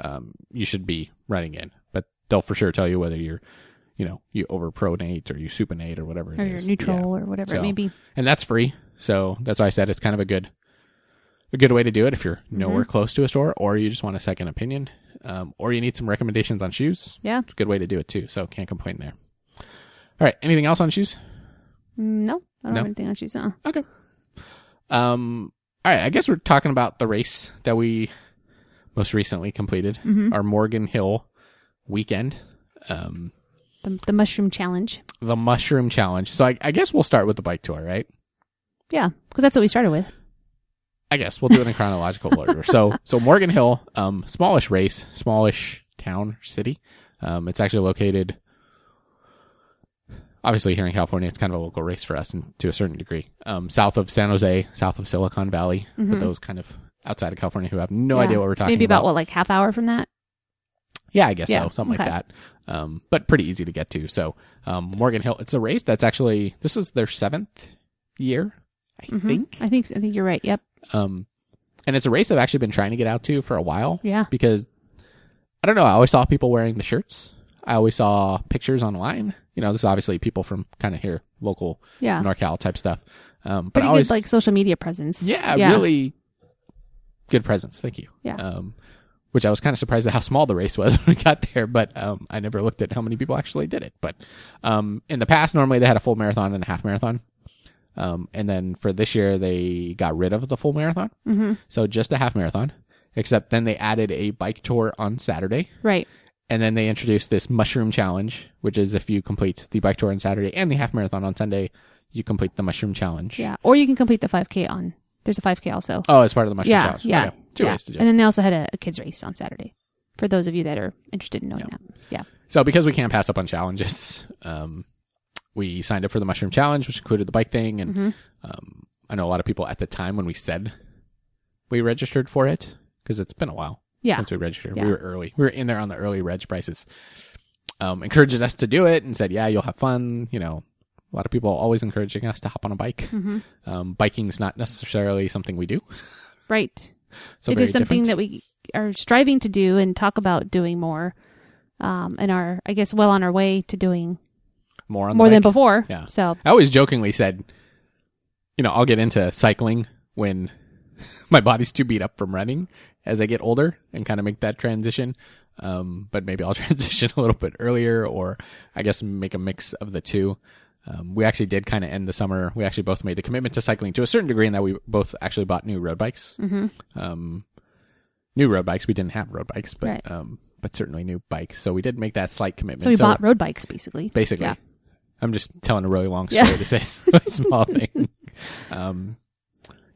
[0.00, 1.70] um, you should be running in.
[1.92, 3.40] But they'll for sure tell you whether you're,
[3.96, 6.64] you know, you overpronate or you supinate or whatever it or is.
[6.64, 7.04] you're neutral Yeah.
[7.04, 7.90] or whatever So- it may be.
[8.16, 8.74] And that's free.
[8.98, 10.50] So that's why I said it's kind of a good
[11.52, 12.90] a good way to do it if you're nowhere Mm-hmm.
[12.90, 14.88] close to a store or you just want a second opinion.
[15.24, 17.18] Um, or you need some recommendations on shoes.
[17.22, 17.40] Yeah.
[17.40, 18.26] It's a good way to do it too.
[18.28, 19.12] So can't complain there.
[19.58, 19.64] All
[20.26, 20.36] right.
[20.42, 21.16] Anything else on shoes?
[21.96, 22.78] No, I don't No?
[22.78, 23.36] have anything on shoes.
[23.36, 23.84] Uh, Okay.
[24.88, 25.52] Um.
[25.84, 26.02] All right.
[26.04, 28.10] I guess we're talking about the race that we
[28.96, 30.32] most recently completed, Mm-hmm.
[30.32, 31.26] our Morgan Hill
[31.86, 32.42] weekend,
[32.88, 33.32] um,
[33.84, 35.00] the, the mushroom challenge.
[35.20, 36.30] the Mushroom Challenge.
[36.30, 38.06] So I, I guess we'll start with the bike tour, right?
[38.90, 40.06] Yeah, because that's what we started with.
[41.12, 42.62] I guess we'll do it in chronological order.
[42.64, 46.78] So, so Morgan Hill, um, smallish race, smallish town, city.
[47.22, 48.36] Um, it's actually located,
[50.44, 51.28] obviously here in California.
[51.28, 53.96] It's kind of a local race for us, and to a certain degree, um, south
[53.96, 57.78] of San Jose, south of Silicon Valley, for those kind of outside of California who
[57.78, 58.20] have no Mm-hmm.
[58.20, 58.24] Yeah.
[58.24, 59.04] idea what we're talking Maybe about, Maybe about.
[59.06, 60.08] what, like half hour from that.
[61.12, 62.04] Yeah, I guess Yeah, so, something okay.
[62.10, 62.32] like that.
[62.72, 64.06] Um, but pretty easy to get to.
[64.06, 67.76] So, um, Morgan Hill, it's a race that's actually this is their seventh
[68.18, 68.54] year,
[69.02, 69.22] I Mhm.
[69.26, 69.56] think.
[69.60, 70.40] I think I think you're right.
[70.44, 70.60] Yep.
[70.92, 71.26] Um,
[71.86, 73.98] and it's a race I've actually been trying to get out to for a while.
[74.04, 74.26] Yeah.
[74.30, 74.66] Because
[75.64, 77.34] I don't know, I always saw people wearing the shirts.
[77.64, 79.34] I always saw pictures online.
[79.54, 82.22] You know, this is obviously people from kind of here, local Yeah.
[82.22, 83.00] NorCal type stuff.
[83.44, 85.22] Um, but Pretty always, good like social media presence.
[85.22, 86.12] yeah, really
[87.28, 87.80] good presence.
[87.80, 88.08] Thank you.
[88.22, 88.36] Yeah.
[88.36, 88.74] Um,
[89.32, 91.46] which I was kind of surprised at how small the race was when we got
[91.54, 93.94] there, but um, I never looked at how many people actually did it.
[94.00, 94.16] But
[94.64, 97.20] um, in the past, normally they had a full marathon and a half marathon.
[97.96, 101.10] Um, and then for this year, they got rid of the full marathon.
[101.26, 101.54] Mm-hmm.
[101.68, 102.72] So just a half marathon,
[103.14, 105.70] except then they added a bike tour on Saturday.
[105.82, 106.08] Right.
[106.50, 110.10] And then they introduced this mushroom challenge, which is if you complete the bike tour
[110.10, 111.70] on Saturday and the half marathon on Sunday,
[112.10, 113.38] you complete the mushroom challenge.
[113.38, 113.56] Yeah.
[113.62, 114.94] Or you can complete the 5K on.
[115.24, 116.02] There's a 5K also.
[116.08, 116.84] Oh, as part of the mushroom yeah.
[116.84, 117.04] challenge.
[117.04, 117.26] Yeah.
[117.28, 117.36] Okay.
[117.54, 117.70] Two yeah.
[117.70, 118.00] ways to do it.
[118.00, 119.74] And then they also had a, a kids race on Saturday.
[120.18, 121.80] For those of you that are interested in knowing that.
[122.10, 122.22] Yeah.
[122.48, 124.84] So because we can't pass up on challenges, um,
[125.54, 128.14] we signed up for the mushroom challenge, which included the bike thing, and Mhm.
[128.42, 130.72] um, I know a lot of people at the time when we said
[131.70, 134.16] we registered for it because it's been a while Yeah.
[134.16, 134.76] since we registered.
[134.76, 134.84] Yeah.
[134.84, 135.32] We were early.
[135.36, 136.86] We were in there on the early reg prices.
[137.80, 140.62] Um, encourages us to do it and said, "Yeah, you'll have fun." You know,
[141.12, 143.08] a lot of people always encouraging us to hop on a bike.
[143.10, 143.38] Mm-hmm.
[143.66, 145.82] Um, biking's not necessarily something we do.
[146.48, 146.92] Right.
[147.40, 148.06] So it is something different.
[148.06, 151.16] that we are striving to do and talk about doing more.
[151.80, 154.18] Um, and are, I guess, well on our way to doing
[154.86, 155.84] more more than before.
[155.88, 156.06] Yeah.
[156.06, 157.42] So, I always jokingly said,
[158.56, 160.52] you know, I'll get into cycling when
[161.32, 162.68] my body's too beat up from running
[163.06, 165.16] as I get older and kind of make that transition.
[165.60, 168.38] Um, but maybe I'll transition a little bit earlier or
[168.74, 170.36] I guess make a mix of the two.
[170.86, 172.52] Um, we actually did kind of end the summer.
[172.54, 174.76] We actually both made the commitment to cycling to a certain degree in that we
[174.88, 176.36] both actually bought new road bikes.
[176.36, 176.66] hmm
[176.96, 177.44] Um,
[178.34, 178.86] new road bikes.
[178.86, 180.10] We didn't have road bikes, but, Right.
[180.10, 181.60] um, but certainly new bikes.
[181.60, 182.84] So we did make that slight commitment.
[182.84, 184.08] so we bought road bikes basically.
[184.08, 184.46] basically.
[184.46, 184.54] Yeah.
[185.20, 186.56] I'm just telling a really long story Yeah.
[186.56, 188.08] to say a small thing.
[188.70, 189.16] Um,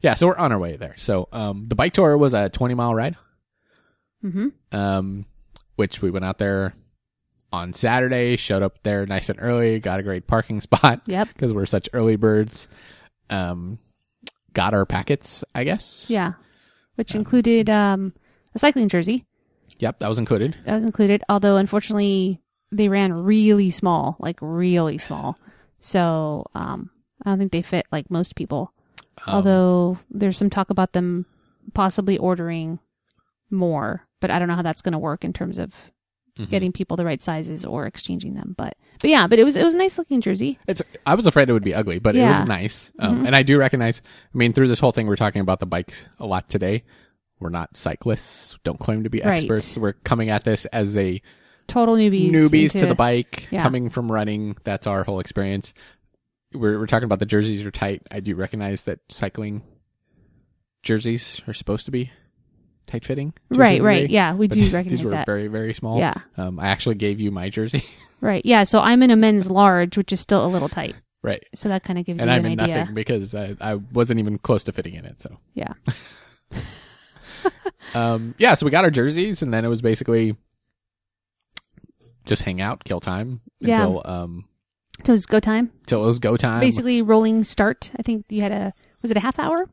[0.01, 0.95] yeah, so we're on our way there.
[0.97, 3.15] So um, the bike tour was a 20 mile ride,
[4.21, 5.25] hmm um,
[5.75, 6.73] which we went out there
[7.51, 11.29] on Saturday, showed up there nice and early, got a great parking spot Yep.
[11.33, 12.67] because we're such early birds.
[13.29, 13.79] Um,
[14.53, 16.07] got our packets, I guess.
[16.09, 16.33] Yeah.
[16.95, 18.13] Which included um,
[18.53, 19.25] a cycling jersey.
[19.79, 20.55] Yep, that was included.
[20.65, 21.23] That was included.
[21.27, 22.39] Although unfortunately
[22.71, 25.37] they ran really small, like really small.
[25.81, 26.89] So um,
[27.25, 28.71] I don't think they fit like most people.
[29.27, 31.25] Um, Although there's some talk about them
[31.73, 32.79] possibly ordering
[33.49, 35.73] more, but I don't know how that's going to work in terms of
[36.37, 36.49] mhm.
[36.49, 38.55] getting people the right sizes or exchanging them.
[38.57, 40.59] But but yeah, but it was it was a nice looking jersey.
[40.67, 40.81] It's.
[41.05, 42.91] I was afraid it would be ugly, but it was nice.
[42.99, 43.27] Um, Mhm.
[43.27, 44.01] And I do recognize.
[44.33, 46.83] I mean, through this whole thing, we're talking about the bikes a lot today.
[47.39, 48.57] We're not cyclists.
[48.63, 49.39] Don't claim to be Right.
[49.39, 49.77] experts.
[49.77, 51.21] We're coming at this as a
[51.67, 52.31] Total newbies.
[52.31, 53.61] newbies to the bike, Yeah.
[53.63, 54.55] coming from running.
[54.63, 55.73] That's our whole experience.
[56.55, 58.01] We're we're talking about the jerseys are tight.
[58.11, 59.61] I do recognize that cycling
[60.83, 62.11] jerseys are supposed to be
[62.87, 63.33] tight fitting.
[63.49, 64.09] Right, right.
[64.09, 65.25] Yeah, we do these were that.
[65.25, 65.99] very very small.
[65.99, 66.15] Yeah.
[66.37, 67.83] Um, I actually gave you my jersey.
[68.21, 68.43] Right.
[68.45, 68.63] Yeah.
[68.63, 70.95] So I'm in a men's large, which is still a little tight.
[71.21, 71.43] right.
[71.53, 72.77] So that kind of gives And you I'm an in idea.
[72.77, 75.19] nothing because I, I wasn't even close to fitting in it.
[75.21, 75.73] So Yeah.
[77.93, 80.35] um, yeah, so we got our jerseys, and then it was basically
[82.25, 83.75] just hang out, kill time Yeah.
[83.83, 84.45] until um
[85.03, 85.71] So it was go time.
[85.87, 86.59] till it was go time.
[86.59, 87.91] Basically, rolling start.
[87.97, 89.69] I think you had a was it a half hour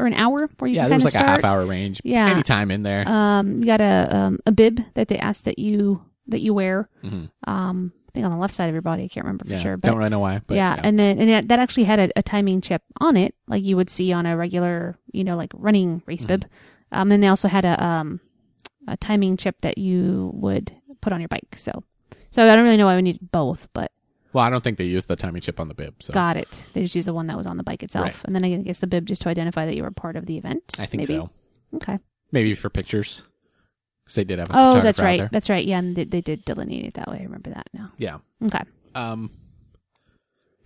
[0.00, 2.00] or an hour where you yeah, there kind was like a half hour range.
[2.04, 2.28] Yeah.
[2.28, 3.08] any time in there.
[3.08, 6.88] Um, you got a um, a bib that they asked that you that you wear.
[7.02, 7.30] Mhm.
[7.46, 9.04] Um, I think on the left side of your body.
[9.04, 10.40] I can't remember for Yeah, sure, but don't really know why.
[10.46, 13.34] But yeah, and then and that- that actually had a, a timing chip on it,
[13.46, 16.40] like you would see on a regular, you know, like running race bib.
[16.42, 16.98] Mm-hmm.
[17.00, 18.20] Um, and they also had a um
[18.86, 21.54] a timing chip that you would put on your bike.
[21.56, 21.72] So
[22.30, 23.92] So I don't really know why we need both, but
[24.32, 26.02] Well, I don't think they used the timing chip on the bib.
[26.02, 26.62] So got it.
[26.74, 28.16] They just used the one that was on the bike itself, Right.
[28.24, 30.36] and then I guess the bib just to identify that you were part of the
[30.36, 30.76] event.
[30.78, 31.14] I think maybe?
[31.18, 31.30] so.
[31.76, 31.98] Okay.
[32.32, 33.22] Maybe for pictures.
[34.04, 35.30] Because they did have a Oh, that's right.
[35.30, 35.64] That's right.
[35.66, 37.18] Yeah, and they, they did delineate it that way.
[37.20, 37.90] I remember that now.
[37.98, 38.18] Yeah.
[38.44, 38.62] Okay.
[38.94, 39.30] Um,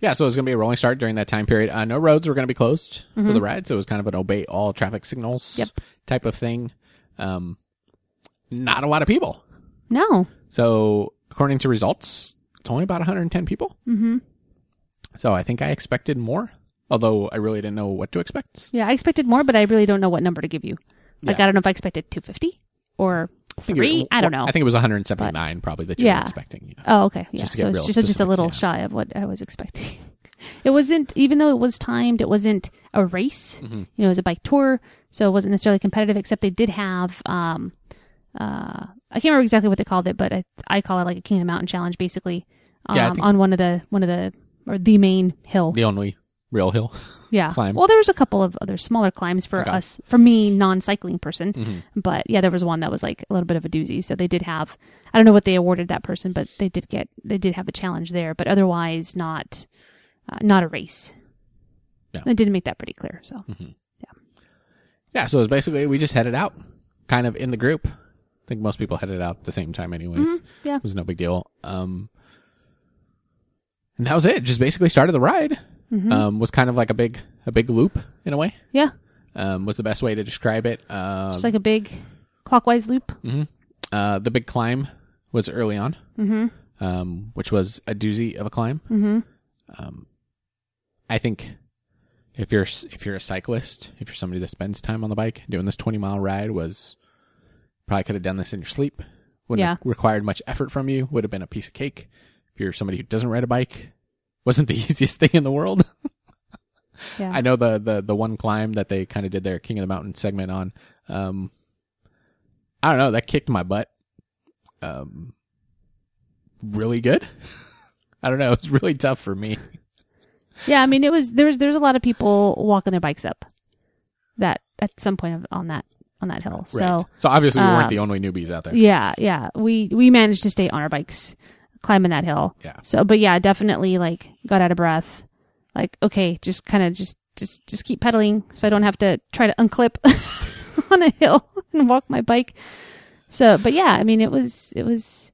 [0.01, 1.69] yeah, so it was going to be a rolling start during that time period.
[1.69, 4.01] Uh, no roads were going to be closed for the ride, so it was kind
[4.01, 5.59] of an obey all traffic signals Mm-hmm.
[5.61, 5.69] Yep.
[6.05, 6.71] type of thing.
[7.17, 7.57] Um,
[8.51, 9.41] not a lot of people.
[9.89, 10.27] No.
[10.49, 13.75] So according to results, it's only about 110 people.
[13.85, 14.19] Mm-hmm.
[15.17, 16.49] So I think I expected more,
[16.89, 18.69] although I really didn't know what to expect.
[18.71, 20.77] Yeah, I expected more, but I really don't know what number to give you.
[21.21, 21.43] Like, Yeah.
[21.43, 22.57] I don't know if I expected 250
[22.97, 24.07] or I three.
[24.11, 24.45] I don't know.
[24.45, 26.19] I think it was 179 probably that you Yeah.
[26.19, 26.69] were expecting.
[26.69, 26.83] You know?
[26.87, 27.27] Oh, okay.
[27.31, 27.41] Yeah.
[27.41, 28.51] Just so it's just, just a little yeah.
[28.51, 29.97] shy of what I was expecting.
[30.65, 33.61] It wasn't, even though it was timed, it wasn't a race.
[33.63, 33.77] Mm-hmm.
[33.77, 36.17] You know, it was a bike tour, so it wasn't necessarily competitive.
[36.17, 37.71] Except they did have, um,
[38.37, 41.17] uh, I can't remember exactly what they called it, but I, I call it like
[41.17, 42.45] a King of the Mountain challenge, basically.
[42.89, 44.33] Um, Yeah, on one of the one of the
[44.67, 45.71] or the main hill.
[45.71, 46.17] The only
[46.51, 46.93] real hill.
[47.33, 47.51] Yeah.
[47.51, 47.73] climb.
[47.73, 49.71] Well, there was a couple of other smaller climbs for Okay.
[49.71, 51.51] us, for me, non-cycling person.
[51.53, 51.81] Mhm.
[51.95, 54.03] But yeah, there was one that was like a little bit of a doozy.
[54.03, 54.77] So they did have,
[55.11, 57.67] I don't know what they awarded that person, but they did get, they did have
[57.67, 59.65] a challenge there, but otherwise not,
[60.31, 61.15] uh, not a race.
[62.13, 62.21] Yeah.
[62.23, 63.19] They didn't make that pretty clear.
[63.23, 63.65] So Yeah,
[65.15, 65.25] Yeah.
[65.25, 66.53] so it was basically we just headed out,
[67.07, 67.87] kind of in the group.
[67.87, 70.19] I think most people headed out at the same time, anyways.
[70.19, 70.75] Mhm, yeah.
[70.75, 71.49] it was no big deal.
[71.63, 72.09] Um,
[73.97, 74.43] and that was it.
[74.43, 75.57] Just basically started the ride.
[75.91, 76.11] Mm-hmm.
[76.11, 78.55] Um, was kind of like a big a big loop in a way.
[78.71, 78.91] yeah,
[79.35, 80.81] Um, was the best way to describe it.
[80.89, 81.91] Um, just like a big
[82.45, 83.11] clockwise loop.
[83.23, 83.47] mhm.
[83.91, 84.87] uh, the big climb
[85.31, 86.47] was early on, Mm-hmm.
[86.83, 88.79] um, which was a doozy of a climb.
[88.89, 89.19] Mm-hmm.
[89.77, 90.07] Um,
[91.09, 91.51] I think
[92.35, 95.43] if you're if you're a cyclist, if you're somebody that spends time on the bike,
[95.49, 96.95] doing this 20 mile ride was
[97.87, 99.01] probably could have done this in your sleep.
[99.47, 99.69] Wouldn't Yeah.
[99.71, 101.07] have required much effort from you.
[101.11, 102.09] Would have been a piece of cake.
[102.53, 103.91] If you're somebody who doesn't ride a bike,
[104.45, 105.85] wasn't the easiest thing in the world.
[107.19, 107.31] Yeah.
[107.33, 109.83] I know the the the one climb that they kind of did their King of
[109.83, 110.71] the Mountain segment on.
[111.09, 111.51] Um,
[112.81, 113.11] I don't know.
[113.11, 113.89] That kicked my butt.
[114.81, 115.33] Um,
[116.61, 117.25] really good.
[118.23, 118.51] I don't know.
[118.51, 119.57] It was really tough for me.
[120.67, 120.81] yeah.
[120.81, 123.25] I mean, it was, there was, there was a lot of people walking their bikes
[123.25, 123.45] up
[124.37, 125.85] that at some point of, on that,
[126.21, 126.65] on that hill.
[126.65, 127.05] So.
[127.17, 128.75] So obviously we weren't um, the only newbies out there.
[128.75, 129.49] Yeah, yeah.
[129.55, 131.35] We we managed to stay on our bikes
[131.83, 132.55] climbing that hill.
[132.63, 132.77] Yeah.
[132.81, 135.23] So, but yeah, definitely like got out of breath.
[135.75, 139.19] Like, okay, just kind of just just just keep pedaling so I don't have to
[139.31, 139.97] try to unclip
[140.91, 142.55] on a hill and walk my bike.
[143.29, 145.31] So, but yeah, I mean, it was it was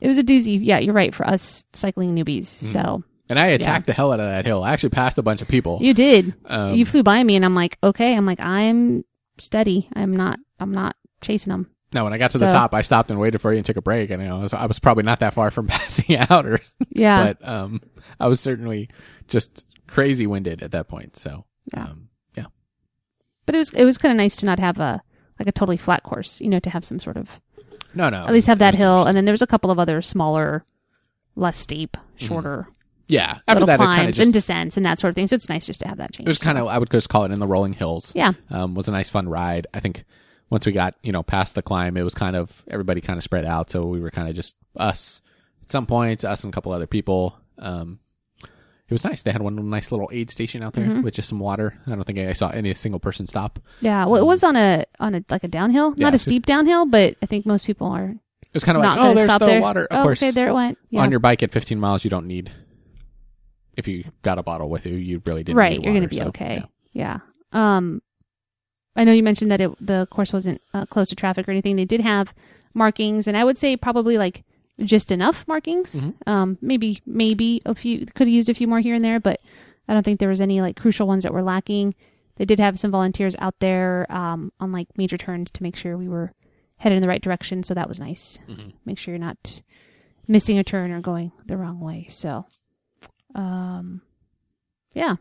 [0.00, 0.58] it was a doozy.
[0.60, 2.44] Yeah, you're right for us cycling newbies.
[2.46, 4.62] So And I attacked the hell out of that hill.
[4.62, 5.78] I actually passed a bunch of people.
[5.82, 6.34] you did.
[6.46, 8.16] Um, you flew by me, and I'm like, okay.
[8.16, 9.04] I'm like, I'm
[9.38, 9.88] steady.
[9.94, 10.38] I'm not.
[10.60, 11.70] I'm not chasing them.
[11.92, 13.76] No, when I got to the top, I stopped and waited for you and took
[13.76, 14.10] a break.
[14.10, 16.60] And you know, I was, I was probably not that far from passing out, or
[16.90, 17.32] Yeah.
[17.32, 17.80] but um,
[18.18, 18.88] I was certainly
[19.28, 21.16] just crazy winded at that point.
[21.16, 21.84] So Yeah.
[21.84, 22.46] um, yeah,
[23.46, 25.02] but it was it was kind of nice to not have a
[25.38, 27.40] like a totally flat course, you know, to have some sort of
[27.94, 30.00] no, no, at least have that hill, and then there was a couple of other
[30.00, 30.64] smaller,
[31.34, 32.68] less steep, shorter
[33.08, 33.38] yeah.
[33.48, 35.26] After little that, it climbs just and descents and that sort of thing.
[35.26, 36.28] So it's nice just to have that change.
[36.28, 38.12] it was kind of I would just call it in the rolling hills.
[38.14, 39.66] yeah, um, was a nice fun ride.
[39.74, 40.04] I think
[40.50, 43.22] once we got you know past the climb, it was kind of everybody kind of
[43.24, 45.22] spread out, so we were kind of just us
[45.62, 47.36] at some points, us and a couple other people.
[47.58, 48.00] Um,
[48.42, 49.22] it was nice.
[49.22, 51.02] They had one nice little aid station out there Mm-hmm.
[51.02, 51.78] with just some water.
[51.86, 53.60] I don't think I saw any single person stop.
[53.80, 54.04] yeah.
[54.06, 56.06] Well, it was on a on a like a downhill, Yeah.
[56.06, 58.18] not a steep downhill, but I think most people are It
[58.54, 59.60] was kind of not like, oh, there's stop the there.
[59.60, 59.84] water.
[59.84, 60.76] Of oh, course, okay, there it went.
[60.90, 61.02] Yeah.
[61.02, 62.50] on your bike at 15 miles, you don't need.
[63.76, 65.56] If you got a bottle with you, you really didn't.
[65.58, 66.64] right, need you're going to be so, okay.
[66.92, 67.18] yeah.
[67.52, 67.76] Yeah.
[67.76, 68.02] Um,
[69.00, 71.76] I know you mentioned that it, the course wasn't uh, close to traffic or anything.
[71.76, 72.34] They did have
[72.74, 74.44] markings, and I would say probably like
[74.82, 75.96] just enough markings.
[76.00, 76.14] Mhm.
[76.26, 79.40] Um, maybe maybe a few could have used a few more here and there, but
[79.88, 81.94] I don't think there was any like crucial ones that were lacking.
[82.36, 85.96] They did have some volunteers out there um, on like major turns to make sure
[85.96, 86.32] we were
[86.76, 88.38] headed in the right direction, so that was nice.
[88.48, 88.72] Mhm.
[88.86, 89.62] Make sure you're not
[90.28, 92.06] missing a turn or going the wrong way.
[92.08, 92.46] So,
[93.34, 94.02] um,
[94.94, 95.16] yeah,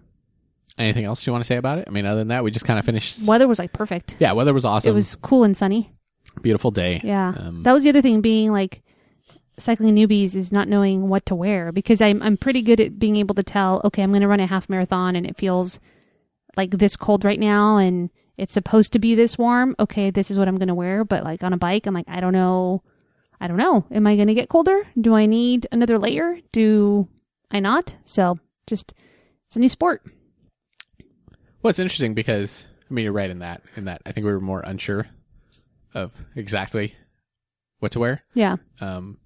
[0.77, 1.86] Anything else you want to say about it?
[1.88, 3.23] I mean, other than that, we just kind of finished.
[3.25, 4.15] weather was like perfect.
[4.19, 4.91] Yeah, weather was awesome.
[4.91, 5.91] It was cool and sunny.
[6.41, 7.01] beautiful day.
[7.03, 7.34] Yeah.
[7.36, 8.82] Um, that was the other thing being like
[9.58, 13.17] cycling newbies is not knowing what to wear because I'm I'm pretty good at being
[13.17, 15.79] able to tell, okay, I'm going to run a half marathon and it feels
[16.55, 19.75] like this cold right now and it's supposed to be this warm.
[19.79, 22.08] Okay, this is what I'm going to wear, but like on a bike, I'm like
[22.08, 22.84] I don't know.
[23.41, 23.86] I don't know.
[23.91, 24.86] Am I going to get colder?
[24.99, 26.39] Do I need another layer?
[26.51, 27.08] Do
[27.51, 27.95] I not?
[28.03, 28.93] So, just
[29.45, 30.03] it's a new sport.
[31.62, 33.62] Well, it's interesting because I mean you're right in that.
[33.76, 35.08] In that, I think we were more unsure
[35.93, 36.95] of exactly
[37.80, 38.24] what to wear.
[38.34, 38.58] Yeah.
[38.80, 39.17] Um,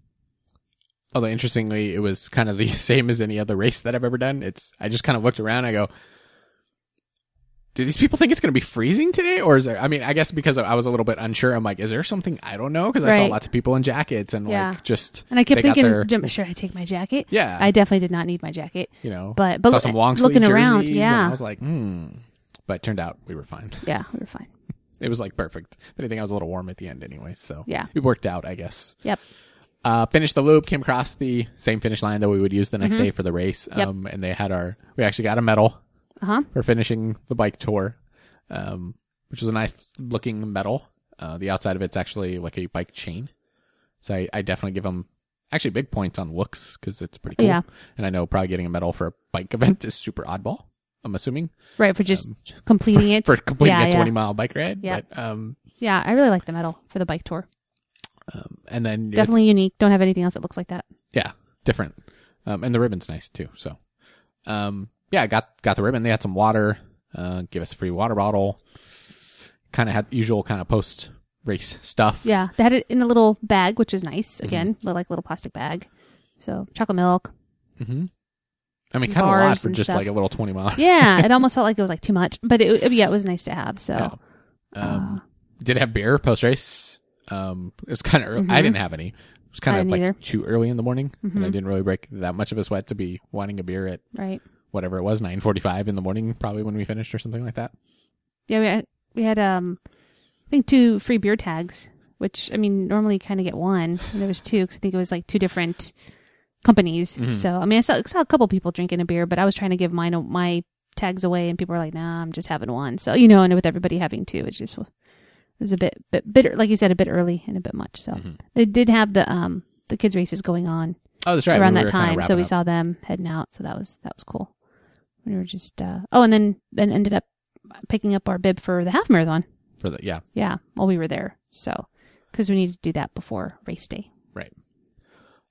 [1.13, 4.17] although interestingly, it was kind of the same as any other race that I've ever
[4.17, 4.43] done.
[4.43, 5.65] It's I just kind of looked around.
[5.65, 5.89] I go,
[7.75, 9.79] do these people think it's going to be freezing today, or is there?
[9.79, 11.53] I mean, I guess because I was a little bit unsure.
[11.53, 12.91] I'm like, is there something I don't know?
[12.91, 13.31] Because I saw Right.
[13.31, 14.69] lots of people in jackets and Yeah.
[14.69, 17.25] like just And I kept they got thinking, their- "Jim, should I take my jacket?
[17.29, 18.89] yeah, I definitely did not need my jacket.
[19.01, 21.27] you know, but- but saw some long sleeve looking around, jerseys, and yeah.
[21.27, 22.05] I was like, hmm.
[22.67, 23.71] But it turned out we were fine.
[23.87, 24.47] Yeah, we were fine.
[25.01, 25.75] It was like perfect.
[25.91, 27.87] If anything, I was a little warm at the end anyway, so Yeah.
[27.93, 28.95] it worked out, I guess.
[29.03, 29.19] Yep.
[29.83, 32.77] Uh, finished the loop, came across the same finish line that we would use the
[32.77, 33.67] next day for the race.
[33.69, 33.79] Mm-hmm.
[33.79, 33.87] Yep.
[33.89, 35.77] Um, and they had our, we actually got a medal
[36.21, 36.41] Uh huh.
[36.51, 37.97] for finishing the bike tour,
[38.49, 38.95] um,
[39.29, 40.83] which was a nice looking medal.
[41.19, 43.27] Uh, the outside of it's actually like a bike chain.
[44.01, 45.05] So I, I definitely give them
[45.51, 47.45] actually big points on looks because it's pretty cool.
[47.47, 47.61] Yeah.
[47.97, 50.65] And I know probably getting a medal for a bike event is super oddball.
[51.05, 52.31] I'm assuming Right for just
[52.65, 53.27] completing it.
[53.29, 54.13] Um, for completing yeah, a 20 yeah.
[54.13, 54.79] mile bike ride.
[54.81, 55.01] Yeah.
[55.09, 57.47] But, um, Yeah, I really like the medal for the bike tour.
[58.33, 59.73] Um, and then Definitely unique.
[59.79, 60.85] Don't have anything else that looks like that.
[61.11, 61.31] Yeah,
[61.65, 61.95] different.
[62.45, 63.49] Um, and the ribbon's nice too.
[63.55, 63.77] So,
[64.45, 66.03] um, yeah, I got got the ribbon.
[66.03, 66.77] They had some water.
[67.15, 68.59] Uh, give us a free water bottle.
[69.71, 71.09] Kind of had usual kind of post
[71.45, 72.21] race stuff.
[72.23, 74.37] Yeah, they had it in a little bag, which is nice.
[74.37, 74.45] Mm-hmm.
[74.45, 75.87] Again, like a little plastic bag.
[76.37, 77.31] So chocolate milk.
[77.77, 78.05] hmm
[78.95, 79.95] I mean, kind of a lot for just stuff.
[79.97, 80.73] like a little twenty mile.
[80.77, 83.25] Yeah, it almost felt like it was like too much, but it, yeah, it was
[83.25, 83.79] nice to have.
[83.79, 83.93] So
[84.75, 84.81] Yeah.
[84.81, 85.23] Um, uh,
[85.63, 86.99] did have beer post race.
[87.29, 88.47] Um, it was kind of early.
[88.49, 89.07] I didn't have any.
[89.09, 89.13] It
[89.51, 89.79] was kind Mm-hmm.
[89.79, 90.13] I of like either.
[90.13, 90.21] Mm-hmm.
[90.21, 92.87] too early in the morning, and I didn't really break that much of a sweat
[92.87, 94.41] to be wanting a beer at right.
[94.73, 97.45] Whatever it was, nine forty five in the morning, probably when we finished or something
[97.45, 97.71] like that.
[98.47, 102.87] Yeah, we had, we had um, I think two free beer tags, which I mean
[102.87, 105.11] normally you kind of get one, and there was two because I think it was
[105.11, 105.93] like two different
[106.63, 107.17] companies.
[107.17, 107.31] Mm-hmm.
[107.31, 109.55] So I mean, I saw, saw a couple people drinking a beer, but I was
[109.55, 110.63] trying to give mine my
[110.95, 113.53] tags away, and people were like, "Nah, I'm just having one." So you know, and
[113.53, 114.85] with everybody having two, it just it
[115.59, 118.01] was a bit bit bitter, like you said, a bit early and a bit much.
[118.01, 118.33] So Mm-hmm.
[118.55, 121.59] they did have the um the kids races going on Oh, that's right.
[121.59, 122.47] around we that were kinda time, so we up.
[122.47, 123.53] saw them heading out.
[123.53, 124.55] So that was that was cool.
[125.25, 127.25] We were just uh oh, and then then ended up
[127.89, 129.43] picking up our bib for the half marathon.
[129.79, 130.19] for the yeah.
[130.33, 131.37] Yeah, while we were there.
[131.51, 131.87] So
[132.31, 134.09] because we needed to do that before race day.
[134.33, 134.51] Right.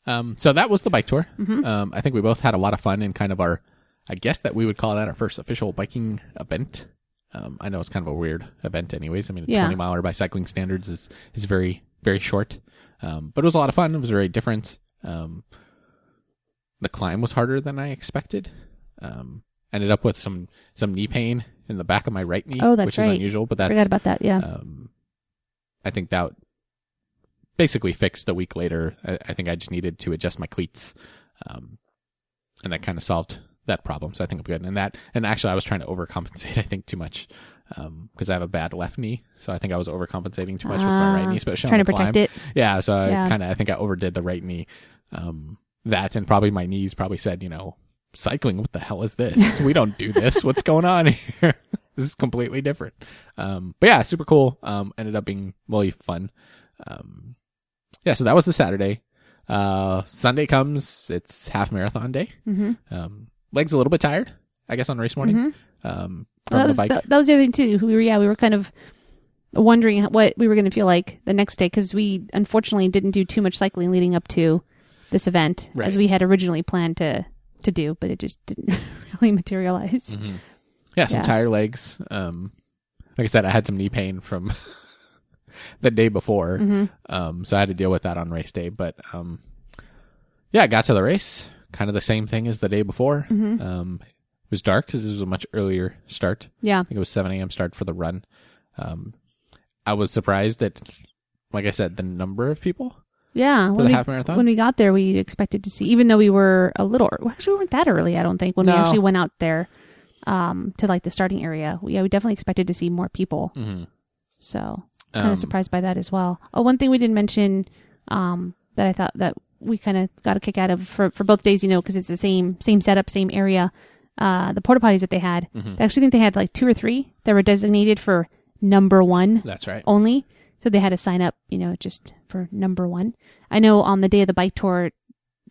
[0.07, 1.27] Um, so that was the bike tour.
[1.39, 1.65] Mm-hmm.
[1.65, 3.63] Um, I think we both had a lot of fun in kind of our,
[4.09, 6.89] I guess that we would call that our first official biking event.
[7.33, 9.31] Um, I know it's kind of a weird event anyways.
[9.31, 9.61] I mean, a Yeah.
[9.63, 12.59] 20 miler by cycling standards is, is very, very short.
[13.01, 13.95] Um, but it was a lot of fun.
[13.95, 14.81] It was very different.
[15.05, 15.45] Um,
[16.81, 18.51] the climb was harder than I expected.
[19.01, 22.61] Um, ended up with some, some knee pain in the back of my right knee,
[22.63, 24.23] Oh, that's which is unusual, but that's, Forgot about that.
[24.23, 24.39] Yeah.
[24.39, 24.91] um,
[25.85, 26.33] I think that
[27.57, 28.97] basically fixed a week later.
[29.05, 30.95] I, I think I just needed to adjust my cleats,
[31.47, 31.79] um,
[32.65, 34.15] and that kind of solved that problem.
[34.15, 34.63] So I think I'm good.
[34.63, 36.59] And that, and actually, I was trying to overcompensate.
[36.59, 37.29] I think too much
[38.15, 40.85] because I have a bad left knee, so I think I was overcompensating too much
[40.85, 42.25] with my right Ah, knee, especially trying to protect climb.
[42.25, 42.31] it.
[42.55, 43.29] Yeah, so I Yeah.
[43.29, 44.67] kind of I think I overdid the right knee.
[45.11, 45.57] Um,
[45.87, 47.77] that and probably my knees probably said, you know,
[48.15, 48.59] cycling.
[48.59, 49.61] What the hell is this?
[49.61, 50.43] we don't do this.
[50.45, 51.55] What's going on here?
[51.97, 52.95] this is completely different.
[53.37, 54.59] Um, but yeah, super cool.
[54.63, 56.31] Um, ended up being really fun.
[56.87, 57.37] Um,
[58.05, 59.03] yeah, so that was the Saturday.
[59.49, 61.11] Uh, Sunday comes.
[61.11, 62.31] It's half marathon day.
[62.47, 62.73] Mm-hmm.
[62.95, 64.33] Um, legs a little bit tired,
[64.69, 65.55] I guess, on race morning.
[65.85, 66.89] Um, Well, that the was bike.
[66.91, 67.85] that, that was the other thing too.
[67.87, 68.73] We were yeah, we were kind of
[69.53, 73.11] wondering what we were going to feel like the next day because we unfortunately didn't
[73.11, 74.63] do too much cycling leading up to
[75.11, 75.87] this event Right.
[75.87, 77.27] as we had originally planned to
[77.65, 78.71] to do, but it just didn't
[79.21, 80.17] really materialize.
[80.97, 81.23] Yeah, some Yeah.
[81.23, 82.01] tired legs.
[82.11, 82.53] Um,
[83.19, 84.53] like I said, I had some knee pain from
[85.81, 86.85] the day before, Mm-hmm.
[87.13, 88.69] um, so I had to deal with that on race day.
[88.69, 89.41] But um,
[90.53, 93.27] yeah, I got to the race, kind of the same thing as the day before.
[93.31, 93.63] Mm-hmm.
[93.63, 96.49] Um, it was dark because this was a much earlier start.
[96.61, 97.51] Yeah, I think it was 7 a.m.
[97.51, 98.25] start for the run.
[98.79, 99.15] Um,
[99.87, 100.81] I was surprised that,
[101.53, 102.97] like I said, the number of people
[103.35, 103.69] yeah.
[103.69, 104.37] for When the we, half marathon.
[104.37, 107.09] when we got there, we expected to see, even though we were a little.
[107.21, 108.17] Well, actually, we weren't that early.
[108.19, 109.69] I don't think when we actually went out there
[110.27, 111.79] um, to like the starting area.
[111.83, 113.53] We, yeah, we definitely expected to see more people.
[113.57, 113.87] Mhm.
[114.39, 116.41] So kind Um, of surprised by that as well.
[116.55, 117.67] Oh, one thing we didn't mention
[118.09, 121.25] um, that I thought that we kind of got a kick out of for, for
[121.25, 123.71] both days, you know, because it's the same same setup, same area.
[124.19, 125.81] Uh, the porta potties that they had, Mhm.
[125.81, 128.29] I actually think they had like two or three that were designated for
[128.61, 129.83] number one That's right.
[129.87, 130.27] only.
[130.63, 133.15] So they had to sign up, you know, just for number one.
[133.51, 134.91] I know on the day of the bike tour,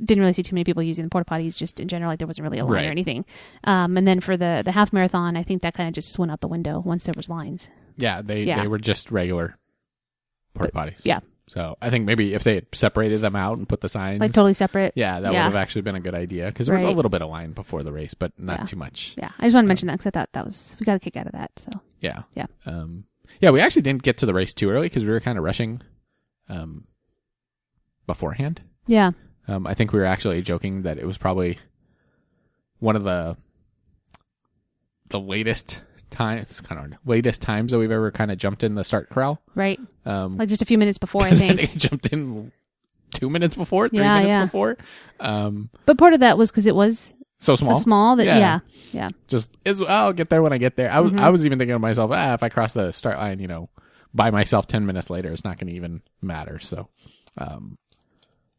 [0.04, 1.58] didn't really see too many people using the porta potties.
[1.58, 2.86] Just in general, like there wasn't really a line Right.
[2.88, 3.26] or anything.
[3.66, 6.32] Um, and then for the the half marathon, I think that kind of just went
[6.32, 7.70] out the window once there was lines.
[7.98, 8.62] Yeah, they Yeah.
[8.62, 9.58] they were just regular
[10.54, 11.02] porta potties.
[11.06, 11.20] yeah.
[11.48, 14.32] So I think maybe if they had separated them out and put the signs, Like
[14.32, 14.94] totally separate.
[14.96, 15.40] yeah, that Yeah.
[15.44, 17.52] would have actually been a good idea because there was a little bit of line
[17.52, 18.66] before the race, but not Yeah.
[18.66, 19.16] too much.
[19.18, 21.00] Yeah, I just want to mention that because I thought that was we got a
[21.00, 21.52] kick out of that.
[21.60, 22.46] So Yeah, Yeah.
[22.66, 23.04] um,
[23.40, 23.50] yeah.
[23.52, 25.82] We actually didn't get to the race too early because we were kind of rushing,
[26.50, 26.86] um,
[28.08, 28.62] beforehand.
[28.88, 29.12] yeah,
[29.48, 31.58] Um, I think we were actually joking that it was probably
[32.80, 33.38] one of the
[35.10, 38.84] the latest times, kind of latest times that we've ever kind of jumped in the
[38.84, 39.42] start corral.
[39.56, 39.80] Right.
[40.06, 41.60] Um, Like just a few minutes before, I think.
[41.60, 42.52] I think jumped in
[43.14, 44.46] two minutes before, three Yeah, minutes yeah.
[44.46, 44.78] before.
[45.20, 47.76] Um, But part of that was because it was so small.
[47.76, 48.38] small that Yeah.
[48.40, 48.60] yeah.
[48.94, 49.10] Yeah.
[49.28, 50.92] Just is I'll get there when I get there.
[50.92, 51.20] I was Mm-hmm.
[51.20, 53.70] I was even thinking to myself, ah, if I cross the start line, you know,
[54.14, 56.60] by myself ten minutes later, it's not going to even matter.
[56.60, 56.88] So,
[57.38, 57.78] um,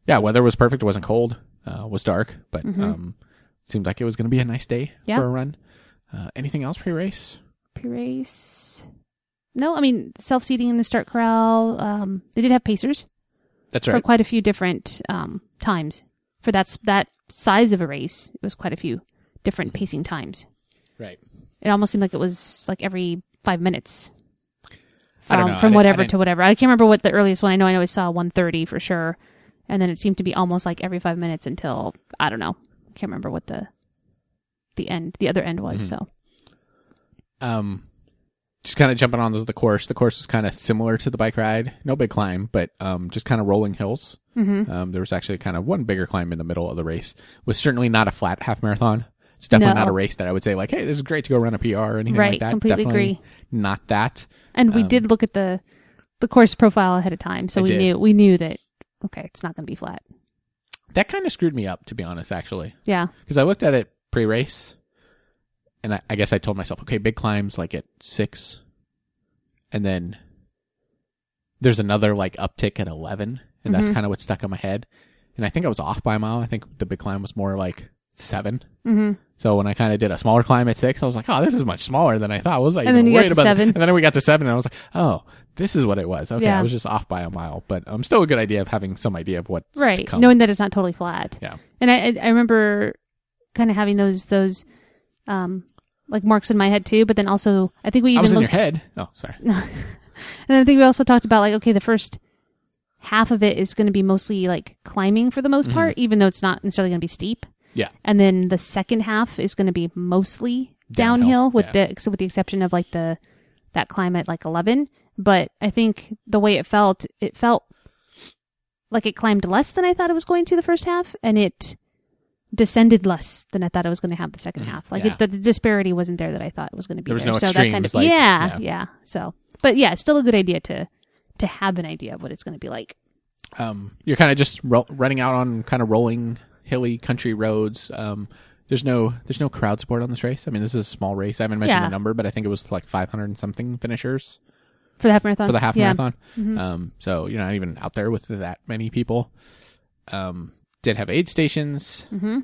[0.07, 0.83] yeah, weather was perfect.
[0.83, 1.37] It wasn't cold.
[1.65, 3.15] Uh, was dark, but um,
[3.63, 5.09] seemed like it was going to be a nice day Mm-hmm.
[5.09, 5.17] Yeah.
[5.19, 5.55] for a run.
[6.11, 7.39] Uh, anything else pre-race?
[7.75, 8.85] Pre-race.
[9.55, 11.79] No, I mean self-seating in the start corral.
[11.79, 13.07] Um, they did have pacers
[13.71, 13.95] That's right.
[13.95, 16.03] for quite a few different um, times.
[16.43, 19.01] For that's that size of a race, it was quite a few
[19.43, 20.45] different pacing times.
[20.99, 21.17] Right.
[21.61, 24.11] It almost seemed like it was like every five minutes.
[25.29, 25.59] I don't From, know.
[25.59, 26.43] From whatever to whatever.
[26.43, 27.53] I can't remember what the earliest one.
[27.53, 29.17] I know I always saw 130 for sure,
[29.69, 32.57] and then it seemed to be almost like every five minutes until I don't know.
[32.89, 33.69] I can't remember what the
[34.75, 35.81] the end, the other end was.
[35.81, 35.95] Mm-hmm.
[35.95, 36.07] So
[37.43, 37.83] um,
[38.63, 39.87] just kind of jumping onto the course.
[39.87, 41.73] The course was kind of similar to the bike ride.
[41.83, 44.17] No big climb, but um, just kind of rolling hills.
[44.37, 44.71] Mm-hmm.
[44.71, 47.11] Um, there was actually kind of one bigger climb in the middle of the race.
[47.13, 49.05] It Was certainly not a flat half marathon.
[49.37, 49.79] It's definitely No.
[49.81, 51.53] not a race that I would say like, hey, this is great to go run
[51.53, 52.49] a PR or anything Right, like that.
[52.51, 53.21] completely Definitely agree.
[53.51, 54.25] Not that.
[54.55, 55.59] And we Um, did look at the
[56.21, 57.77] the course profile ahead of time, so I we did.
[57.79, 58.57] knew we knew that
[59.05, 60.01] okay, it's not going to be flat.
[60.93, 63.73] That kind of screwed me up, to be honest, actually, Yeah, because I looked at
[63.73, 64.75] it pre-race,
[65.83, 68.59] and I, I guess I told myself, okay, big climbs like at six,
[69.71, 70.17] and then
[71.61, 74.85] there's another like uptick at eleven, and that's kind of what stuck in my head.
[75.37, 76.39] And I think I was off by a mile.
[76.39, 79.17] I think the big climb was more like 7 Mhm.
[79.37, 81.43] So when I kind of did a smaller climb at six, I was like, oh,
[81.43, 82.53] this is much smaller than I thought.
[82.53, 83.69] I was like, And then even you got worried about seven.
[83.69, 85.23] And then we got to seven, and I was like, oh,
[85.55, 86.31] this is what it was.
[86.31, 86.59] Okay, Yeah.
[86.59, 88.95] I was just off by a mile, but um, still a good idea of having
[88.95, 90.13] some idea of what's to right.
[90.13, 91.39] Knowing that it's not totally flat.
[91.41, 91.55] Yeah.
[91.81, 92.93] And I I- I remember
[93.55, 94.65] kind of having those those
[95.27, 95.63] um
[96.13, 98.31] like marks in my head too, but then also I think we I even was
[98.31, 98.81] in looked your head.
[98.95, 99.35] Oh, sorry.
[100.47, 102.19] And I think we also talked about like, okay, the first
[102.99, 105.77] half of it is going to be mostly like climbing for the most Mm-hmm.
[105.77, 107.45] part, even though it's not necessarily going to be steep.
[107.73, 107.89] Yeah.
[108.05, 111.87] And then the second half is going to be mostly Downhill, downhill, with yeah.
[111.87, 113.17] the with the exception of like the
[113.73, 114.87] that climb at like 11.
[115.17, 117.63] But I think the way it felt, it felt
[118.91, 121.37] like it climbed less than I thought it was going to the first half, and
[121.37, 121.75] it
[122.53, 124.91] descended less than I thought it was going to have the second half.
[124.91, 125.13] Like Mm, yeah.
[125.13, 127.15] it, the, the disparity wasn't there that I thought it was going to be There
[127.15, 127.33] was there.
[127.33, 128.57] no so that kind of like- yeah, yeah.
[128.59, 128.85] yeah.
[129.03, 130.87] So, but yeah, it's still a good idea to
[131.39, 132.95] to have an idea of what it's going to be like.
[133.57, 137.89] um, you're kind of just ro- running out on kind of rolling hilly country roads.
[137.93, 138.27] Um,
[138.67, 140.47] there's no there's no crowd support on this race.
[140.47, 141.41] I mean, this is a small race.
[141.41, 141.87] I haven't mentioned Yeah.
[141.87, 144.39] the number, but I think it was like 500 and something finishers
[144.99, 145.47] For the half marathon.
[145.47, 146.13] for the half marathon.
[146.37, 149.31] Um, so you're not even out there with that many people.
[150.11, 150.53] Um,
[150.83, 152.39] did have aid stations, Mm-hmm.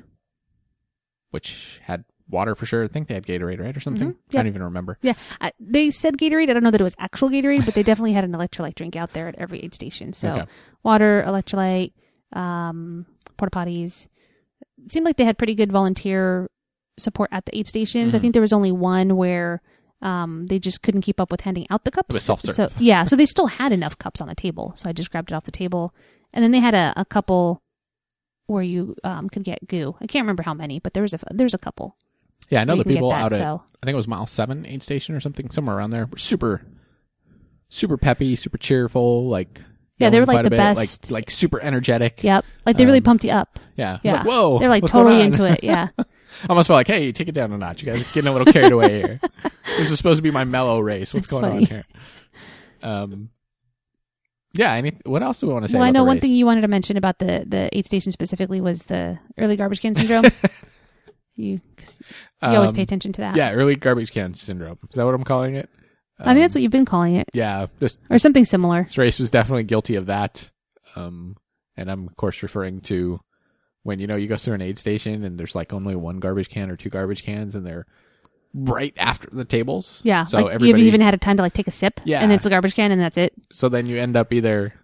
[1.30, 2.84] which had water for sure.
[2.84, 4.10] I think they had Gatorade, right, or something.
[4.30, 4.98] I don't even remember.
[5.02, 6.50] Yeah, I, they said Gatorade.
[6.50, 8.96] I don't know that it was actual Gatorade, but they definitely had an electrolyte drink
[8.96, 10.12] out there at every aid station.
[10.12, 10.46] So Okay.
[10.82, 11.92] water, electrolyte,
[12.32, 14.08] um, porta potties.
[14.84, 16.48] It seemed like they had pretty good volunteer
[16.98, 18.14] support at the aid stations.
[18.14, 18.20] I Mhm.
[18.22, 19.62] think there was only one where
[20.02, 22.06] um, they just couldn't keep up with handing out the cups.
[22.08, 22.54] It was self-serve.
[22.54, 24.72] So yeah, so they still had enough cups on the table.
[24.74, 25.94] So I just grabbed it off the table,
[26.32, 27.60] and then they had a, a couple
[28.50, 29.96] where you um, could get goo.
[30.00, 31.96] I can't remember how many, but there was a there's a couple.
[32.48, 33.62] Yeah, I know the people that, out at so.
[33.82, 36.06] I think it was mile seven aid station or something, somewhere around there.
[36.06, 36.66] Were super,
[37.68, 39.28] super peppy, super cheerful.
[39.28, 39.60] Like
[39.98, 42.24] Yeah, they were, like, the bit, best- like like super energetic.
[42.24, 43.58] Yep, like they really Um, pumped you up.
[43.76, 45.26] Yeah, Yeah, like, whoa, they're like totally on?
[45.26, 45.60] into it.
[45.62, 46.04] Yeah, I
[46.48, 47.82] almost felt like, hey, take it down a notch.
[47.82, 49.20] You guys are getting a little carried away here.
[49.78, 51.14] This was supposed to be my mellow race.
[51.14, 51.64] What's going on funny.
[51.64, 51.84] here?
[52.82, 53.30] Um,
[54.52, 54.72] yeah.
[54.74, 55.78] Any, what else do we want to say?
[55.78, 58.60] well, I know one thing you wanted to mention about the the aid station specifically
[58.60, 60.24] was the early garbage can syndrome.
[61.36, 61.88] you you
[62.42, 63.36] always Um, pay attention to that.
[63.36, 64.78] Yeah, early garbage can syndrome.
[64.90, 65.68] Is that what I'm calling it?
[66.18, 68.82] I think that's what you've been calling it, Yeah, this or something similar.
[68.82, 70.50] this race was definitely guilty of that.
[70.94, 71.36] Um,
[71.78, 73.20] and I'm of course referring to
[73.84, 76.50] when you know you go through an aid station and there's like only one garbage
[76.50, 77.86] can or two garbage cans and they're
[78.54, 80.00] right after the tables.
[80.04, 82.00] Yeah, So like you everybody, haven't even had a time to like take a sip.
[82.04, 82.20] Yeah.
[82.22, 83.32] and it's a garbage can, and that's it.
[83.52, 84.74] so then you end up either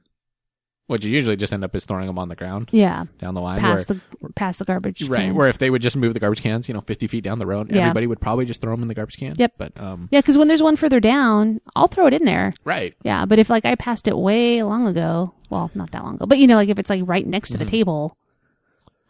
[0.88, 3.40] what you usually just end up is throwing them on the ground Yeah, down the
[3.40, 3.58] line.
[3.58, 5.02] past where, the past the garbage.
[5.08, 5.34] right, can.
[5.34, 7.46] where if they would just move the garbage cans, you know, 50 feet down the
[7.46, 7.82] road, Yeah.
[7.82, 9.34] everybody would probably just throw them in the garbage can.
[9.36, 9.54] Yep.
[9.58, 12.52] But um, Yeah, because when there's one further down, I'll throw it in there.
[12.64, 16.14] right, Yeah, but if like I passed it way long ago, well, not that long
[16.14, 18.16] ago, but you know, like if it's like right next to the table,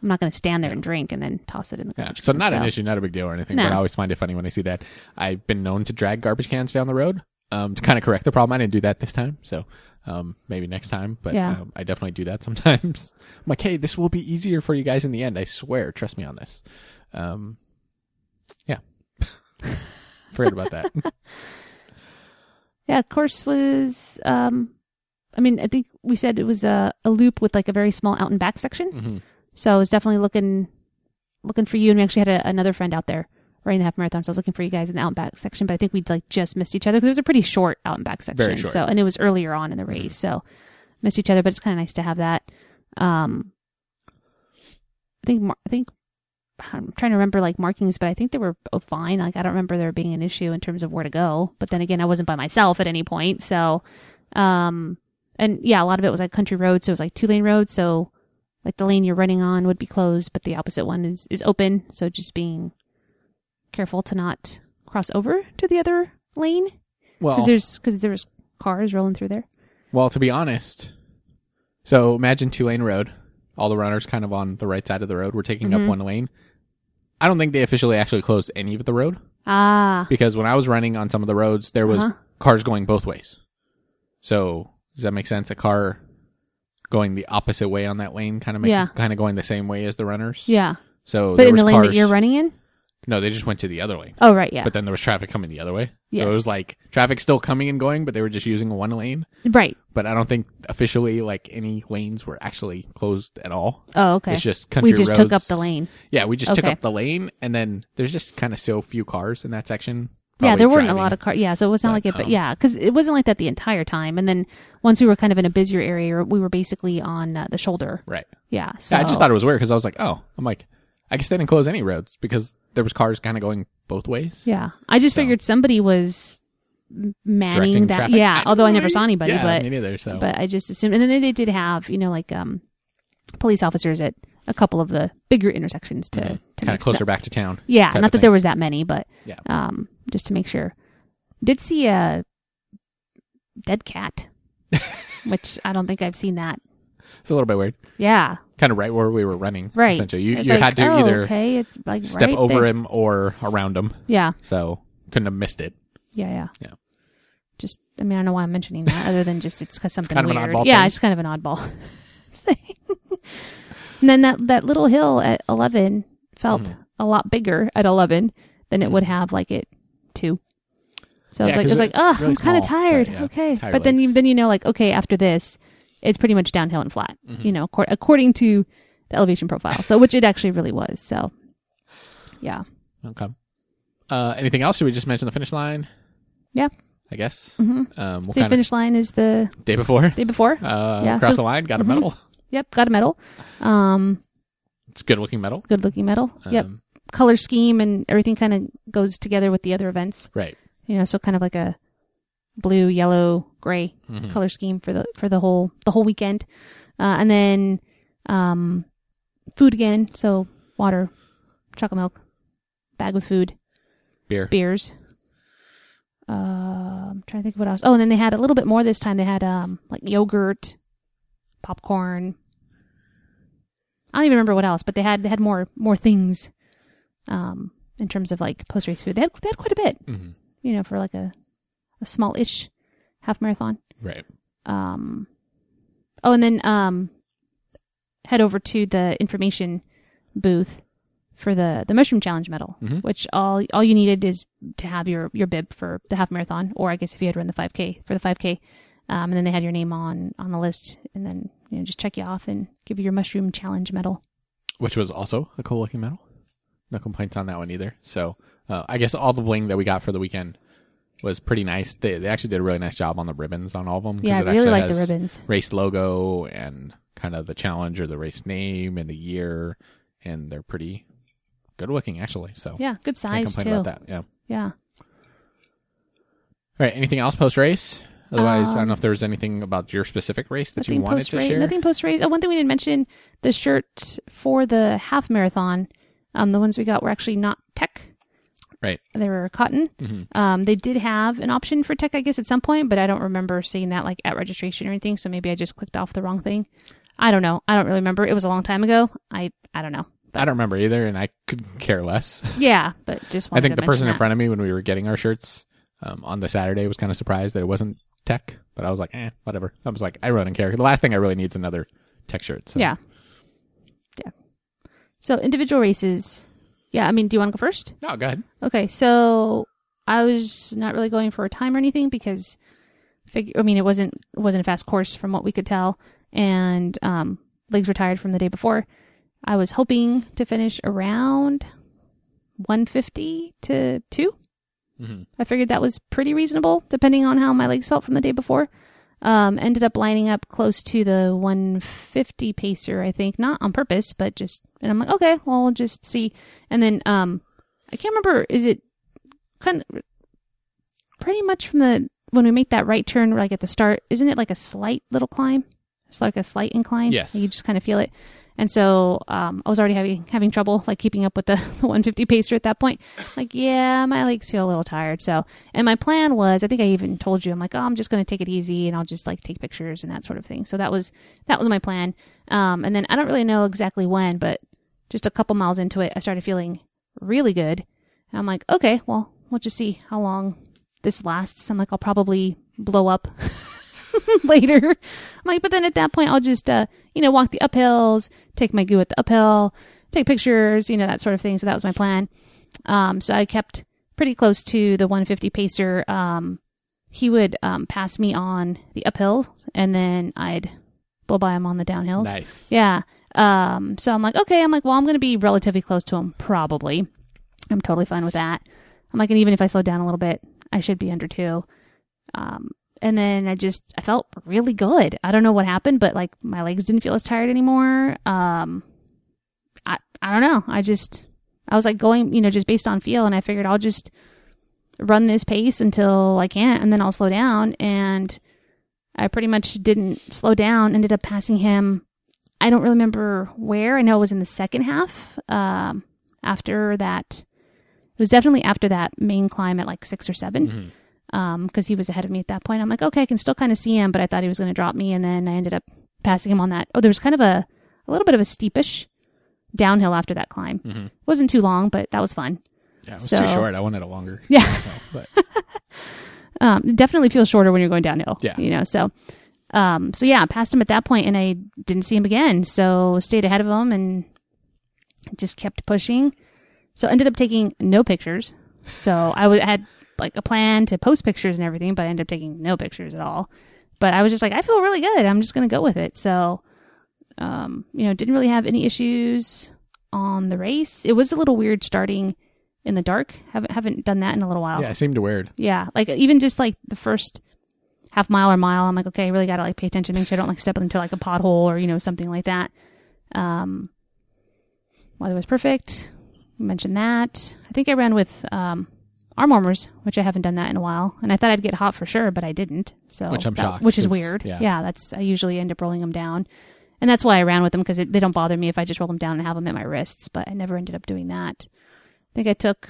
[0.01, 2.01] I'm not going to stand there and drink and then toss it in the Mm-hmm.
[2.01, 2.23] Yeah, garbage.
[2.23, 3.57] so can, not an issue, not a big deal or anything.
[3.57, 3.63] No.
[3.63, 4.83] But I always find it funny when I see that.
[5.17, 7.21] I've been known to drag garbage cans down the road
[7.51, 8.53] um, to kind of correct the problem.
[8.53, 9.65] I didn't do that this time, so
[10.05, 11.57] Um, maybe next time, but Yeah.
[11.59, 13.13] um, I definitely do that sometimes.
[13.19, 15.37] I'm like, hey, this will be easier for you guys in the end.
[15.37, 15.91] I swear.
[15.91, 16.63] Trust me on this.
[17.13, 17.57] Um,
[18.67, 18.77] yeah.
[20.33, 20.91] Forget about that.
[22.87, 24.17] Yeah, course was.
[24.23, 24.69] Um,
[25.37, 27.91] I mean, I think we said it was a, a loop with like a very
[27.91, 28.91] small out and back section.
[28.91, 29.17] hmm
[29.57, 30.67] So I was definitely looking
[31.41, 33.27] looking for you, and we actually had a, another friend out there
[33.63, 34.21] running the half marathon.
[34.21, 35.77] So I was looking for you guys in the out and back section, but I
[35.77, 38.05] think we'd like just missed each other because it was a pretty short out and
[38.05, 38.37] back section.
[38.37, 38.71] Very short.
[38.71, 40.43] So and it was earlier on in the race, so
[41.01, 41.41] missed each other.
[41.41, 42.43] But it's kind of nice to have that.
[42.97, 43.51] Um,
[44.09, 45.89] I think mar- I think
[46.71, 49.17] I'm trying to remember like markings, but I think they were fine.
[49.17, 51.55] Like I don't remember there being an issue in terms of where to go.
[51.57, 53.81] But then again, I wasn't by myself at any point, so
[54.33, 54.99] um,
[55.37, 57.25] and yeah, a lot of it was like country roads, so it was like two
[57.25, 58.11] lane roads, so
[58.67, 61.41] like the lane you're running on would be closed, but the opposite one is is
[61.43, 61.83] open.
[61.93, 62.73] So just being
[63.71, 66.79] careful to not cross over to the other lane because
[67.21, 68.25] Well, there's because there's
[68.59, 69.45] cars rolling through there.
[69.93, 70.91] well, to be honest,
[71.85, 73.11] so imagine two lane road.
[73.57, 75.33] All the runners kind of on the right side of the road.
[75.33, 75.83] We're taking Mhm.
[75.83, 76.29] up one lane.
[77.21, 80.55] I don't think they officially actually closed any of the road Ah, because when I
[80.55, 82.13] was running on some of the roads, there was Uh-huh.
[82.39, 83.39] cars going both ways.
[84.21, 85.49] So does that make sense?
[85.49, 85.99] A car
[86.89, 88.87] going the opposite way on that lane, kind of making, Yeah.
[88.95, 90.43] kind of going the same way as the runners.
[90.47, 90.75] yeah,
[91.05, 92.53] So but there in was the lane cars, that you're running in.
[93.09, 94.15] No, they just went to the other lane.
[94.19, 95.85] Oh right, yeah, But then there was traffic coming the other way.
[95.85, 96.23] So Yes.
[96.23, 99.25] it was like traffic still coming and going, but they were just using one lane.
[99.49, 99.77] right.
[99.93, 103.85] But I don't think officially like any lanes were actually closed at all.
[103.95, 104.33] Oh okay.
[104.33, 104.99] It's just country roads.
[104.99, 105.47] we just took up roads.
[105.47, 105.87] the lane.
[106.11, 106.71] Yeah, we just took Okay.
[106.73, 110.09] up the lane, and then there's just kind of so few cars in that section.
[110.39, 111.37] Yeah, there weren't a lot of cars.
[111.37, 113.37] Yeah, so it was not But, like it, but yeah, because it wasn't like that
[113.37, 114.17] the entire time.
[114.17, 114.45] And then
[114.83, 117.57] once we were kind of in a busier area, we were basically on uh, the
[117.57, 118.03] shoulder.
[118.07, 118.25] Right.
[118.49, 120.45] Yeah, so Yeah, I just thought it was weird because I was like, oh, I'm
[120.45, 120.65] like,
[121.09, 124.07] I guess they didn't close any roads because there was cars kind of going both
[124.07, 124.43] ways.
[124.45, 126.39] Yeah, I just So- figured somebody was
[127.25, 127.95] manning Directing that.
[127.97, 128.15] traffic.
[128.15, 129.97] Yeah, although I never saw anybody, yeah, but me neither.
[129.97, 130.93] So but I just assumed.
[130.93, 132.61] And then they, they did have you know like um
[133.39, 134.13] police officers at
[134.47, 136.75] a couple of the bigger intersections to to kind of Mm-hmm.
[136.83, 137.59] closer that- back to town.
[137.67, 139.39] Yeah, not that there was that many, but Yeah.
[139.47, 140.73] um just to make sure.
[141.43, 142.23] Did see a
[143.65, 144.27] dead cat,
[145.25, 146.59] which I don't think I've seen that.
[147.21, 147.75] It's a little bit weird.
[147.97, 149.71] Yeah, Kind of right where we were running.
[149.75, 149.93] right.
[149.93, 152.55] Essentially, you, It's you like, had to oh, either okay, it's like step right over
[152.55, 152.65] there.
[152.65, 153.93] him or around him.
[154.07, 154.79] Yeah, So
[155.11, 155.73] couldn't have missed it.
[156.13, 156.73] Yeah, yeah, Yeah.
[157.59, 160.13] Just, I mean, I don't know why I'm mentioning that, other than just it's something
[160.13, 160.55] kind of an weird.
[160.55, 160.87] oddball yeah, thing.
[160.87, 161.59] it's kind of an oddball
[162.31, 162.75] thing.
[164.01, 166.03] And then that that little hill at 11
[166.35, 166.81] felt Mm-hmm.
[166.99, 168.31] a lot bigger at 11
[168.69, 169.65] than it would have like at
[170.13, 170.39] two.
[171.31, 173.07] So I was like, it was like, oh, really I'm kind of tired.
[173.07, 175.57] but yeah, okay, tired but then you then you know, like, okay, after this,
[176.01, 177.17] it's pretty much downhill and flat.
[177.29, 177.41] Mm-hmm.
[177.45, 178.65] You know, accor- according to
[179.09, 179.81] the elevation profile.
[179.83, 180.99] So which it actually really was.
[180.99, 181.31] So
[182.41, 182.63] yeah,
[183.05, 183.27] Okay.
[184.09, 184.77] Uh, anything else?
[184.77, 185.87] Should we just mention the finish line?
[186.53, 186.69] yeah.
[187.09, 187.55] I guess.
[187.57, 187.97] Mm-hmm.
[187.99, 190.09] Um, So the finish line is the day before?
[190.09, 190.57] day before.
[190.61, 191.87] Uh, Yeah, across so- the line, got a mhm.
[191.87, 192.13] medal.
[192.49, 193.17] Yep, got a medal.
[193.61, 194.23] Um,
[194.89, 195.61] It's good looking medal.
[195.67, 196.31] good looking medal.
[196.49, 196.81] yep, Um,
[197.11, 200.29] color scheme and everything kind of goes together with the other events.
[200.33, 200.57] Right.
[200.85, 201.75] You know, so kind of like a
[202.55, 204.31] blue, yellow, gray Mhm.
[204.31, 206.45] color scheme for the for the whole the whole weekend.
[206.99, 207.79] Uh, and then
[208.27, 208.85] um,
[209.55, 210.07] food again.
[210.15, 211.09] So water,
[211.75, 212.19] chocolate milk,
[212.97, 213.55] bag with food,
[214.27, 214.47] Beer.
[214.47, 214.91] beers.
[216.29, 216.33] Uh,
[217.11, 217.81] I'm trying to think of what else.
[217.83, 219.17] Oh, and then they had a little bit more this time.
[219.17, 220.77] They had um like yogurt,
[221.61, 222.35] popcorn.
[224.13, 226.49] I don't even remember what else, but they had they had more more things.
[227.27, 230.05] Um, in terms of like post race food, they had they had quite a bit.
[230.05, 230.35] Mhm.
[230.61, 231.31] You know, for like a
[232.01, 232.69] a small ish
[233.21, 233.79] half marathon.
[234.01, 234.25] Right.
[234.65, 235.27] Um,
[236.23, 237.09] oh, and then um,
[238.25, 239.81] head over to the information
[240.35, 240.81] booth
[241.35, 243.03] for the the mushroom challenge medal, Mhm.
[243.03, 244.45] which all all you needed is
[244.77, 247.35] to have your your bib for the half marathon, or I guess if you had
[247.35, 248.59] run the five k for the five k,
[249.09, 251.83] um, and then they had your name on on the list, and then you know
[251.83, 254.21] just check you off and give you your mushroom challenge medal.
[254.79, 256.19] Which was also a cool looking medal.
[256.91, 257.95] No complaints on that one either.
[258.01, 258.37] So
[258.69, 260.57] uh, I guess all the bling that we got for the weekend
[261.23, 261.95] was pretty nice.
[261.95, 264.19] They, they actually did a really nice job on the ribbons on all of them.
[264.23, 265.41] Yeah, I it really actually like the ribbons.
[265.47, 269.77] Race logo and kind of the challenge or the race name and the year,
[270.23, 271.05] and they're pretty
[271.77, 272.51] good looking actually.
[272.53, 273.79] So Yeah, good size complain too.
[273.81, 274.01] about that.
[274.07, 274.21] Yeah.
[274.47, 274.71] Yeah.
[276.79, 276.93] All right.
[276.95, 278.01] Anything else post race?
[278.31, 281.01] Otherwise, I don't know Um, if there was anything about your specific race that you
[281.01, 281.59] wanted to share.
[281.59, 282.21] Nothing post race.
[282.21, 283.07] Oh, one thing we didn't mention:
[283.41, 285.87] the shirt for the half marathon.
[286.35, 288.13] Um, the ones we got were actually not tech.
[288.81, 288.99] Right.
[289.15, 289.89] They were cotton.
[289.99, 290.27] Mhm.
[290.35, 293.07] Um, they did have an option for tech, I guess, at some point, but I
[293.07, 295.17] don't remember seeing that like at registration or anything.
[295.17, 296.67] So maybe I just clicked off the wrong thing.
[297.17, 297.63] I don't know.
[297.67, 298.23] I don't really remember.
[298.25, 299.09] It was a long time ago.
[299.31, 300.05] I I don't know.
[300.35, 302.43] I don't remember either, and I could care less.
[302.59, 304.83] Yeah, but just I think the person mention in front of me when we were
[304.83, 305.65] getting our shirts
[306.03, 307.97] um, on the Saturday was kind of surprised that it wasn't
[308.27, 309.73] tech, but I was like, eh, whatever.
[309.85, 310.75] I was like, I run and care.
[310.75, 311.87] The last thing I really need is another
[312.27, 312.69] tech shirt.
[312.69, 312.79] So.
[312.79, 312.97] Yeah.
[314.23, 314.31] Yeah.
[315.19, 316.45] So individual races.
[316.91, 317.93] Yeah, I mean, do you want to go first?
[318.01, 318.43] No, go ahead.
[318.63, 319.65] Okay, so
[320.07, 322.57] I was not really going for a time or anything because,
[323.25, 325.99] fig- I mean, it wasn't it wasn't a fast course from what we could tell,
[326.31, 328.85] and um, legs were tired from the day before.
[329.43, 331.65] I was hoping to finish around
[332.57, 334.33] 150 to two.
[335.01, 335.25] Mhm.
[335.37, 338.31] I figured that was pretty reasonable, depending on how my legs felt from the day
[338.31, 338.69] before.
[339.21, 344.13] Um, ended up lining up close to the 150 pacer, I think, not on purpose,
[344.13, 346.33] but just, and I'm like, okay, well, we'll just see.
[346.69, 347.41] And then, um,
[347.91, 348.83] I can't remember, is it
[349.59, 350.01] kind of
[351.19, 354.27] pretty much from the, when we make that right turn, like at the start, isn't
[354.29, 355.63] it like a slight little climb?
[356.07, 357.11] It's like a slight incline.
[357.11, 357.33] Yes.
[357.33, 358.11] You just kind of feel it.
[358.57, 362.25] And so um, I was already having having trouble like keeping up with the 150
[362.25, 362.99] pacer at that point.
[363.35, 365.21] Like, yeah, my legs feel a little tired.
[365.21, 367.95] So, and my plan was, I think I even told you, I'm like, oh, I'm
[367.95, 370.39] just going to take it easy and I'll just like take pictures and that sort
[370.39, 370.65] of thing.
[370.65, 371.11] So that was
[371.45, 372.15] that was my plan.
[372.49, 374.59] Um, and then I don't really know exactly when, but
[375.09, 376.79] just a couple miles into it, I started feeling
[377.21, 377.85] really good.
[378.31, 380.55] And I'm like, okay, well, we'll just see how long
[381.03, 381.69] this lasts.
[381.69, 383.27] I'm like, I'll probably blow up
[384.43, 384.89] later.
[384.89, 386.87] I'm like, but then at that point, I'll just, uh,
[387.17, 389.73] you know, walk the uphills, take my goo at the uphill,
[390.11, 391.57] take pictures, you know, that sort of thing.
[391.57, 392.29] So that was my plan.
[392.85, 393.83] Um, so I kept
[394.17, 396.05] pretty close to the 150 pacer.
[396.07, 396.59] Um,
[397.09, 400.69] he would um, pass me on the uphill, and then I'd
[401.25, 402.25] blow by him on the downhills.
[402.25, 402.71] Nice.
[402.71, 403.01] Yeah.
[403.33, 406.17] Um, so I'm like, okay, I'm like, well, I'm going to be relatively close to
[406.17, 407.07] him, probably.
[407.71, 408.61] I'm totally fine with that.
[409.11, 410.39] I'm like, and even if I slow down a little bit,
[410.71, 411.65] I should be under two.
[412.35, 412.69] Um,
[413.01, 415.17] and then I just, I felt really good.
[415.23, 418.15] I don't know what happened, but like my legs didn't feel as tired anymore.
[418.25, 418.83] Um,
[419.85, 420.63] I, I don't know.
[420.67, 421.25] I just,
[421.67, 423.25] I was like going, you know, just based on feel.
[423.25, 424.11] And I figured I'll just
[424.99, 427.73] run this pace until I can't, and then I'll slow down.
[427.73, 428.37] And
[429.15, 432.05] I pretty much didn't slow down, ended up passing him.
[432.59, 433.97] I don't really remember where.
[433.97, 435.37] I know it was in the second half.
[435.47, 436.03] Um,
[436.43, 437.45] after that,
[438.17, 440.91] it was definitely after that main climb at like six or seven.
[441.33, 441.37] Mhm.
[441.37, 442.81] Um, because he was ahead of me at that point.
[442.81, 444.59] I'm like, okay, I can still kind of see him, but I thought he was
[444.59, 445.83] going to drop me, and then I ended up
[446.23, 446.87] passing him on that.
[446.95, 447.65] Oh, there was kind of a
[448.07, 449.07] a little bit of a steepish
[449.75, 450.79] downhill after that climb.
[450.79, 451.11] Mhm.
[451.25, 452.59] wasn't too long, but that was fun.
[453.05, 453.75] Yeah, it was So- too short.
[453.75, 454.41] I wanted a longer.
[454.49, 454.65] Yeah.
[455.11, 455.27] but
[456.61, 458.37] um, definitely feels shorter when you're going downhill.
[458.41, 458.55] Yeah.
[458.57, 459.11] You know, so,
[459.73, 461.55] um, so yeah, I passed him at that point and I
[461.85, 462.63] didn't see him again.
[462.63, 464.23] So stayed ahead of him and
[465.35, 466.33] just kept pushing.
[466.95, 468.55] So ended up taking no pictures.
[468.85, 469.85] So I wa- had
[470.19, 473.13] like a plan to post pictures and everything, but I ended up taking no pictures
[473.13, 473.49] at all.
[473.99, 475.25] But I was just like, I feel really good.
[475.25, 476.17] I'm just going to go with it.
[476.17, 476.61] So,
[477.37, 479.71] um, you know, didn't really have any issues
[480.13, 481.03] on the race.
[481.05, 482.35] It was a little weird starting
[482.85, 483.33] in the dark.
[483.51, 484.81] Haven't, haven't done that in a little while.
[484.81, 485.49] yeah, it seemed weird.
[485.57, 487.41] Yeah, like even just like the first
[488.11, 490.27] half mile or mile, I'm like, okay, I really got to like pay attention, make
[490.27, 492.71] sure I don't like step into like a pothole or you know something like that.
[493.33, 493.89] Um,
[495.19, 496.11] weather was perfect.
[496.59, 497.55] Mentioned that.
[497.69, 498.87] I think I ran with um
[499.37, 501.75] arm warmers, which I haven't done that in a while, and I thought I'd get
[501.75, 502.93] hot for sure, but I didn't.
[503.07, 504.43] So Which I'm that- shocked, Which is weird.
[504.43, 504.59] yeah.
[504.59, 504.81] Yeah.
[504.81, 506.47] that's I usually end up rolling them down.
[506.99, 508.99] And that's why I ran with them because they don't bother me if I just
[508.99, 510.29] roll them down and have them at my wrists.
[510.29, 511.67] But I never ended up doing that.
[511.67, 512.89] I think I took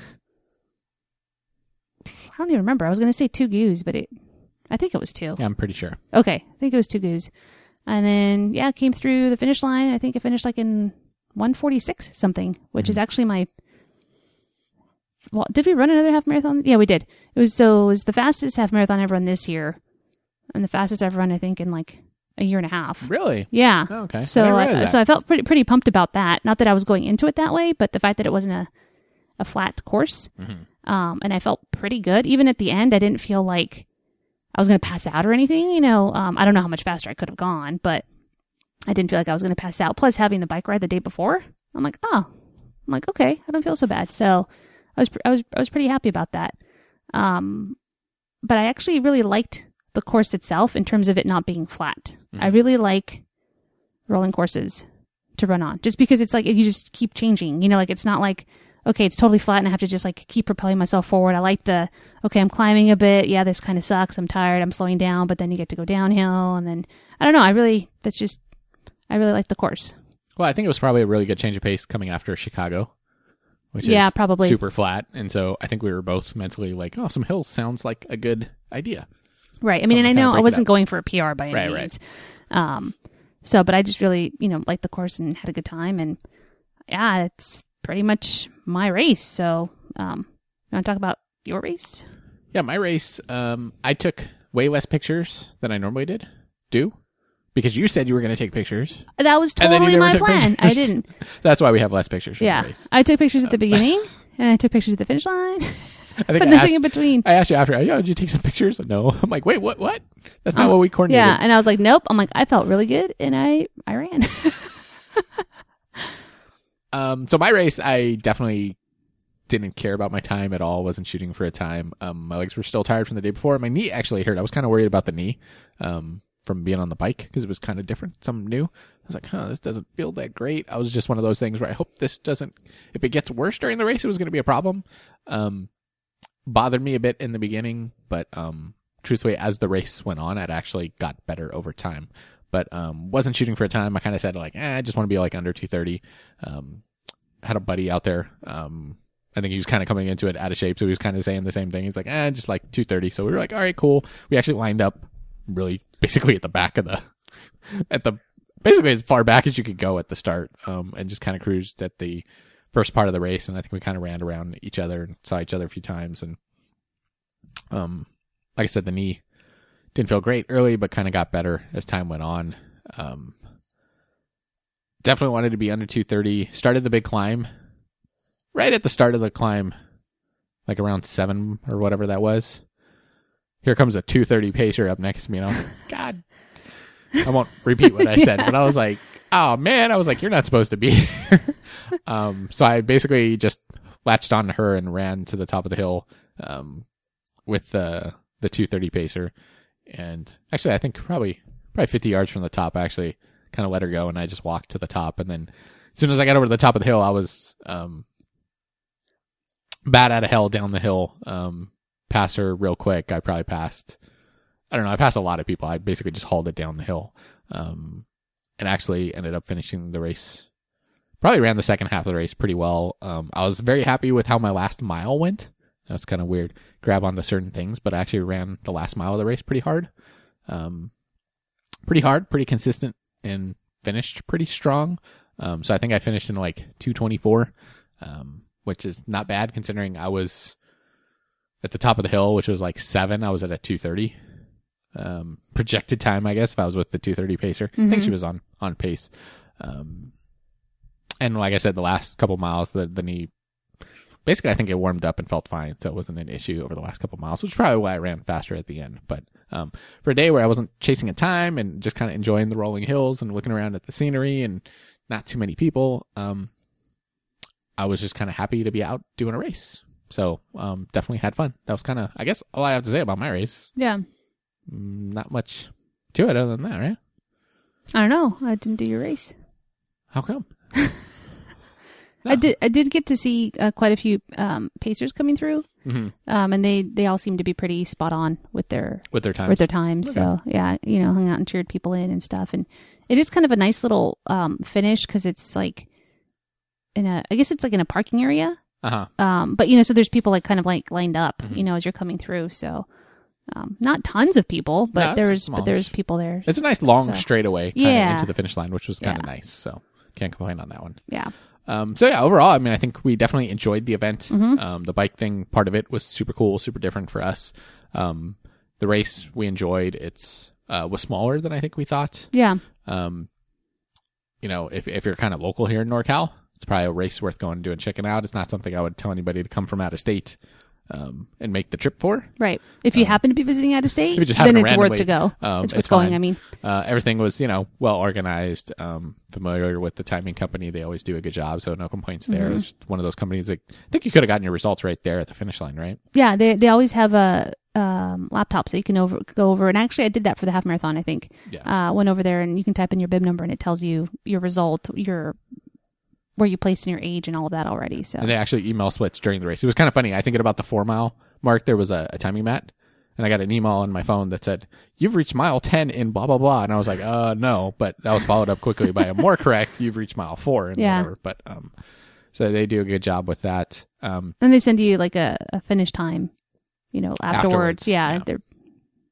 [2.38, 2.86] I don't even remember.
[2.86, 4.10] I was going to say two goos, but it,
[4.70, 5.36] I think it was two.
[5.40, 5.98] Yeah, I'm pretty sure.
[6.14, 7.32] Okay, I think it was two goos,
[7.88, 9.92] and then yeah, came through the finish line.
[9.92, 10.94] I think I finished like in
[11.34, 13.04] 146 something, which is mm-hmm.
[13.04, 13.48] actually my.
[15.32, 16.62] Well, did we run another half marathon?
[16.66, 17.06] Yeah, we did.
[17.36, 19.80] It was so it was the fastest half marathon I've run this year,
[20.56, 22.00] and the fastest I've run I think in like
[22.38, 23.10] a year and a half.
[23.10, 23.48] Really?
[23.52, 23.86] Yeah.
[23.90, 24.24] Oh, okay.
[24.24, 26.44] So I I, so I felt pretty pretty pumped about that.
[26.46, 28.54] Not that I was going into it that way, but the fact that it wasn't
[28.54, 28.68] a
[29.40, 30.92] a flat course, Mm-hmm.
[30.92, 32.26] um, and I felt pretty good.
[32.26, 33.86] Even at the end, I didn't feel like
[34.56, 35.70] I was going to pass out or anything.
[35.72, 38.06] You know, um, I don't know how much faster I could have gone, but
[38.88, 39.96] I didn't feel like I was going to pass out.
[39.98, 41.44] Plus, having the bike ride the day before,
[41.76, 44.12] I'm like, oh, I'm like, okay, I don't feel so bad.
[44.12, 44.48] So
[44.98, 46.56] I was I was I was pretty happy about that.
[47.14, 47.78] Um,
[48.44, 52.18] but I actually really liked the course itself in terms of it not being flat.
[52.40, 53.24] I really like
[54.08, 54.86] rolling courses
[55.38, 58.06] to run on just because it's like you just keep changing you know like it's
[58.06, 58.48] not like
[58.88, 61.36] okay it's totally flat and i have to just like keep propelling myself forward.
[61.36, 61.90] I like the
[62.26, 63.28] okay i'm climbing a bit.
[63.28, 64.18] Yeah this kind of sucks.
[64.18, 64.62] I'm tired.
[64.62, 66.86] I'm slowing down but then you get to go downhill and then
[67.20, 67.42] i don't know.
[67.42, 68.40] I really that's just
[69.10, 69.94] i really like the course.
[70.38, 72.92] Well, I think it was probably a really good change of pace coming after Chicago,
[73.78, 74.50] which Yeah, is probably.
[74.50, 75.06] super flat.
[75.14, 78.18] And so I think we were both mentally like, oh, some hills sounds like a
[78.18, 79.08] good idea.
[79.62, 81.72] right i mean and i know i wasn't going for a pr by any Right,
[81.72, 81.80] right.
[81.82, 82.00] means
[82.52, 82.94] um
[83.44, 86.00] so but i just really you know liked the course and had a good time
[86.00, 86.18] and
[86.90, 90.26] yeah it's pretty much my race so um
[90.70, 92.04] you want to talk about your race
[92.54, 96.28] Yeah, my race, um, I took way less pictures than I normally did.
[96.72, 96.92] Do
[97.58, 99.04] because you said you were going to take pictures.
[99.18, 100.56] That was And then you totally my plan.
[100.60, 101.08] I didn't.
[101.42, 102.40] That's why we have less pictures.
[102.40, 102.72] Yeah.
[102.92, 104.00] I took pictures at the beginning,
[104.38, 105.64] and I took pictures at the finish line,
[106.20, 107.24] I think but I nothing asked, in between.
[107.26, 107.82] I asked you after.
[107.82, 108.80] Yo, did you take some pictures?
[108.80, 109.10] No.
[109.24, 109.80] I'm like, wait, what?
[109.80, 110.04] What?
[110.44, 111.26] That's not what we coordinated.
[111.26, 112.04] Yeah, and I was like, nope.
[112.12, 114.24] I'm like, I felt really good, and I I ran.
[116.94, 118.78] Um, so my race, I definitely
[119.48, 120.84] didn't care about my time at all.
[120.84, 121.94] wasn't shooting for a time.
[122.02, 123.58] Um, my legs were still tired from the day before.
[123.60, 124.38] My knee actually hurt.
[124.38, 125.40] I was kind of worried about the knee,
[125.80, 128.64] um, from being on the bike because it was kind of different, something new.
[128.64, 130.66] I was like, huh, this doesn't feel that great.
[130.70, 132.56] I was just one of those things where I hope this doesn't,
[132.94, 134.84] if it gets worse during the race, it was going to be a problem.
[135.28, 135.70] Um,
[136.48, 138.74] bothered me a bit in the beginning, but, um,
[139.04, 142.10] truthfully, as the race went on, it actually got better over time.
[142.50, 143.96] But, um, wasn't shooting for a time.
[143.96, 146.02] I kind of said like, eh, I just want to be like under 230.
[146.44, 146.84] Um,
[147.44, 148.32] had a buddy out there.
[148.46, 148.98] Um,
[149.36, 150.98] I think he was kind of coming into it out of shape, so he was
[150.98, 151.84] kind of saying the same thing.
[151.84, 153.12] He's like, eh, just like 230.
[153.12, 154.04] So we were like, all right, cool.
[154.30, 155.06] We actually lined up
[155.48, 157.02] really basically at the back of the,
[157.92, 158.20] at the,
[158.62, 161.36] basically as far back as you could go at the start, um, and just kind
[161.36, 162.24] of cruised at the
[162.74, 163.48] first part of the race.
[163.48, 165.70] And I think we kind of ran around each other and saw each other a
[165.70, 166.24] few times.
[166.24, 166.38] And,
[167.72, 168.06] um,
[168.56, 169.22] like I said, the knee
[169.94, 172.56] didn't feel great early, but kind of got better as time went on.
[172.98, 173.34] Um,
[175.04, 176.50] definitely wanted to be under 230.
[176.52, 177.48] Started the big climb
[178.54, 179.74] right at the start of the climb,
[180.68, 182.62] like around seven or whatever that was.
[183.68, 186.24] Here comes a 230 pacer up next to me, and I was like, God,
[187.26, 188.98] I won't repeat what I said, but I was like,
[189.34, 191.42] oh man, I was like, you're not supposed to be here.
[192.08, 193.60] um, so I basically just
[194.06, 196.08] latched on to her and ran to the top of the hill,
[196.40, 196.86] um,
[197.46, 199.34] with the, the 230 pacer.
[199.86, 201.42] And actually, I think probably,
[201.74, 203.18] probably 50 yards from the top, I actually
[203.52, 205.20] kind of let her go and I just walked to the top.
[205.20, 205.50] And then
[205.94, 208.06] as soon as I got over to the top of the hill, I was, um,
[209.86, 211.18] bad out of hell down the hill.
[211.26, 211.72] Um,
[212.10, 213.12] pass her real quick.
[213.12, 213.98] I probably passed,
[214.72, 215.68] I don't know, I passed a lot of people.
[215.68, 217.14] I basically just hauled it down the hill.
[217.52, 218.06] Um,
[218.60, 220.48] and actually ended up finishing the race.
[221.22, 222.98] Probably ran the second half of the race pretty well.
[223.02, 225.52] Um, I was very happy with how my last mile went.
[225.88, 226.54] That's kind of weird.
[226.82, 229.62] Grab onto certain things, but I actually ran the last mile of the race pretty
[229.62, 229.90] hard.
[230.48, 230.92] Um,
[231.86, 235.00] pretty hard, pretty consistent, and finished pretty strong.
[235.40, 237.54] Um, so I think I finished in like 224,
[238.02, 240.57] um, which is not bad considering I was
[241.64, 243.24] at the top of the hill, which was like seven.
[243.24, 244.16] I was at a 230
[244.96, 247.72] um, projected time, I guess, if I was with the 230 pacer.
[247.74, 249.10] I think she was on on pace.
[249.60, 250.12] Um,
[251.20, 253.30] and like I said, the last couple miles, the the knee
[254.28, 256.76] basically I think it warmed up and felt fine, so it wasn't an issue over
[256.76, 259.00] the last couple miles, which is probably why I ran faster at the end.
[259.08, 259.72] But um,
[260.04, 262.58] for a day where I wasn't chasing a time and just kind of enjoying the
[262.58, 264.68] rolling hills and looking around at the scenery and
[265.10, 266.50] not too many people, um,
[267.78, 269.82] I was just kind of happy to be out doing a race.
[270.10, 271.54] So um, definitely had fun.
[271.66, 273.72] That was kind of, I guess, all I have to say about my race.
[273.76, 273.98] yeah,
[274.72, 275.70] Mm, Not much
[276.14, 276.98] to it other than that, right?
[277.94, 278.38] I don't know.
[278.48, 279.34] I didn't do your race.
[280.10, 280.46] How come?
[282.26, 282.58] I did.
[282.62, 286.12] I did get to see uh, quite a few um, pacers coming through, Mhm.
[286.28, 289.32] um, and they they all seem to be pretty spot on with their With their
[289.32, 289.48] times.
[289.50, 290.14] with their times.
[290.14, 292.66] So yeah, you know, hung out and cheered people in and stuff, and
[293.08, 295.88] it is kind of a nice little um, finish because it's like
[296.96, 297.24] in a.
[297.32, 298.58] I guess it's like in a parking area.
[298.88, 299.24] Uh huh.
[299.24, 301.58] Um, but you know, so there's people like kind of like lined up, Mm-hmm.
[301.58, 302.50] you know, as you're coming through.
[302.50, 302.86] So,
[303.56, 306.44] um, not tons of people, but No, there's but there's people there.
[306.48, 308.14] It's a nice long So- straightaway kind of Yeah.
[308.14, 309.34] into the finish line, which was kind of Yeah.
[309.34, 309.50] nice.
[309.50, 309.82] So
[310.16, 310.96] can't complain on that one.
[311.10, 311.30] Yeah,
[311.68, 314.30] Um, so yeah, overall, I mean, I think we definitely enjoyed the event.
[314.32, 314.60] Mm-hmm.
[314.60, 317.54] Um, the bike thing part of it was super cool, super different for us.
[317.94, 318.36] Um,
[318.80, 319.96] the race we enjoyed.
[319.96, 322.28] It's uh, was smaller than I think we thought.
[322.32, 322.56] yeah,
[322.88, 323.30] Um,
[324.42, 327.22] you know, if if you're kind of local here in NorCal, it's probably a race
[327.22, 328.24] worth going to and checking out.
[328.26, 330.36] It's not something I would tell anybody to come from out of state
[330.90, 332.26] um, and make the trip for.
[332.40, 332.62] right.
[332.84, 334.96] If you happen to be visiting out of state, If you just then it's worth
[334.98, 335.32] to go.
[335.42, 336.16] um, it's it's worth going.
[336.16, 338.74] I mean, Uh, everything was, you know, well organized.
[338.80, 342.26] Um, familiar with the timing company, they always do a good job, so no complaints
[342.26, 342.48] there.
[342.48, 342.58] Mm-hmm.
[342.60, 345.02] It's one of those companies that I think you could have gotten your results right
[345.04, 346.00] there at the finish line, right?
[346.14, 349.68] yeah, they they always have a um, laptops that you can over go over.
[349.70, 350.98] And actually, I did that for the half marathon.
[350.98, 351.90] I think Yeah.
[351.90, 353.84] uh, went over there and you can type in your bib number and it tells
[353.84, 355.36] you your result, your
[356.38, 358.04] where you placed in your age and all of that already.
[358.04, 359.62] So And they actually email splits during the race.
[359.64, 360.14] It was kind of funny.
[360.16, 362.72] I think at about the four mile mark, there was a, a timing mat,
[363.18, 364.68] and I got an email on my phone that said,
[364.98, 367.96] "You've reached mile ten in blah blah blah," and I was like, "Uh, no," but
[368.04, 371.00] that was followed up quickly by a more correct, "You've reached mile four and Yeah.
[371.00, 371.72] whatever." But um,
[372.32, 373.86] so they do a good job with that.
[374.02, 376.30] Um, then they send you like a, a finish time,
[376.92, 377.46] you know, afterwards.
[377.46, 378.20] Afterwards, yeah, yeah.
[378.26, 378.42] they're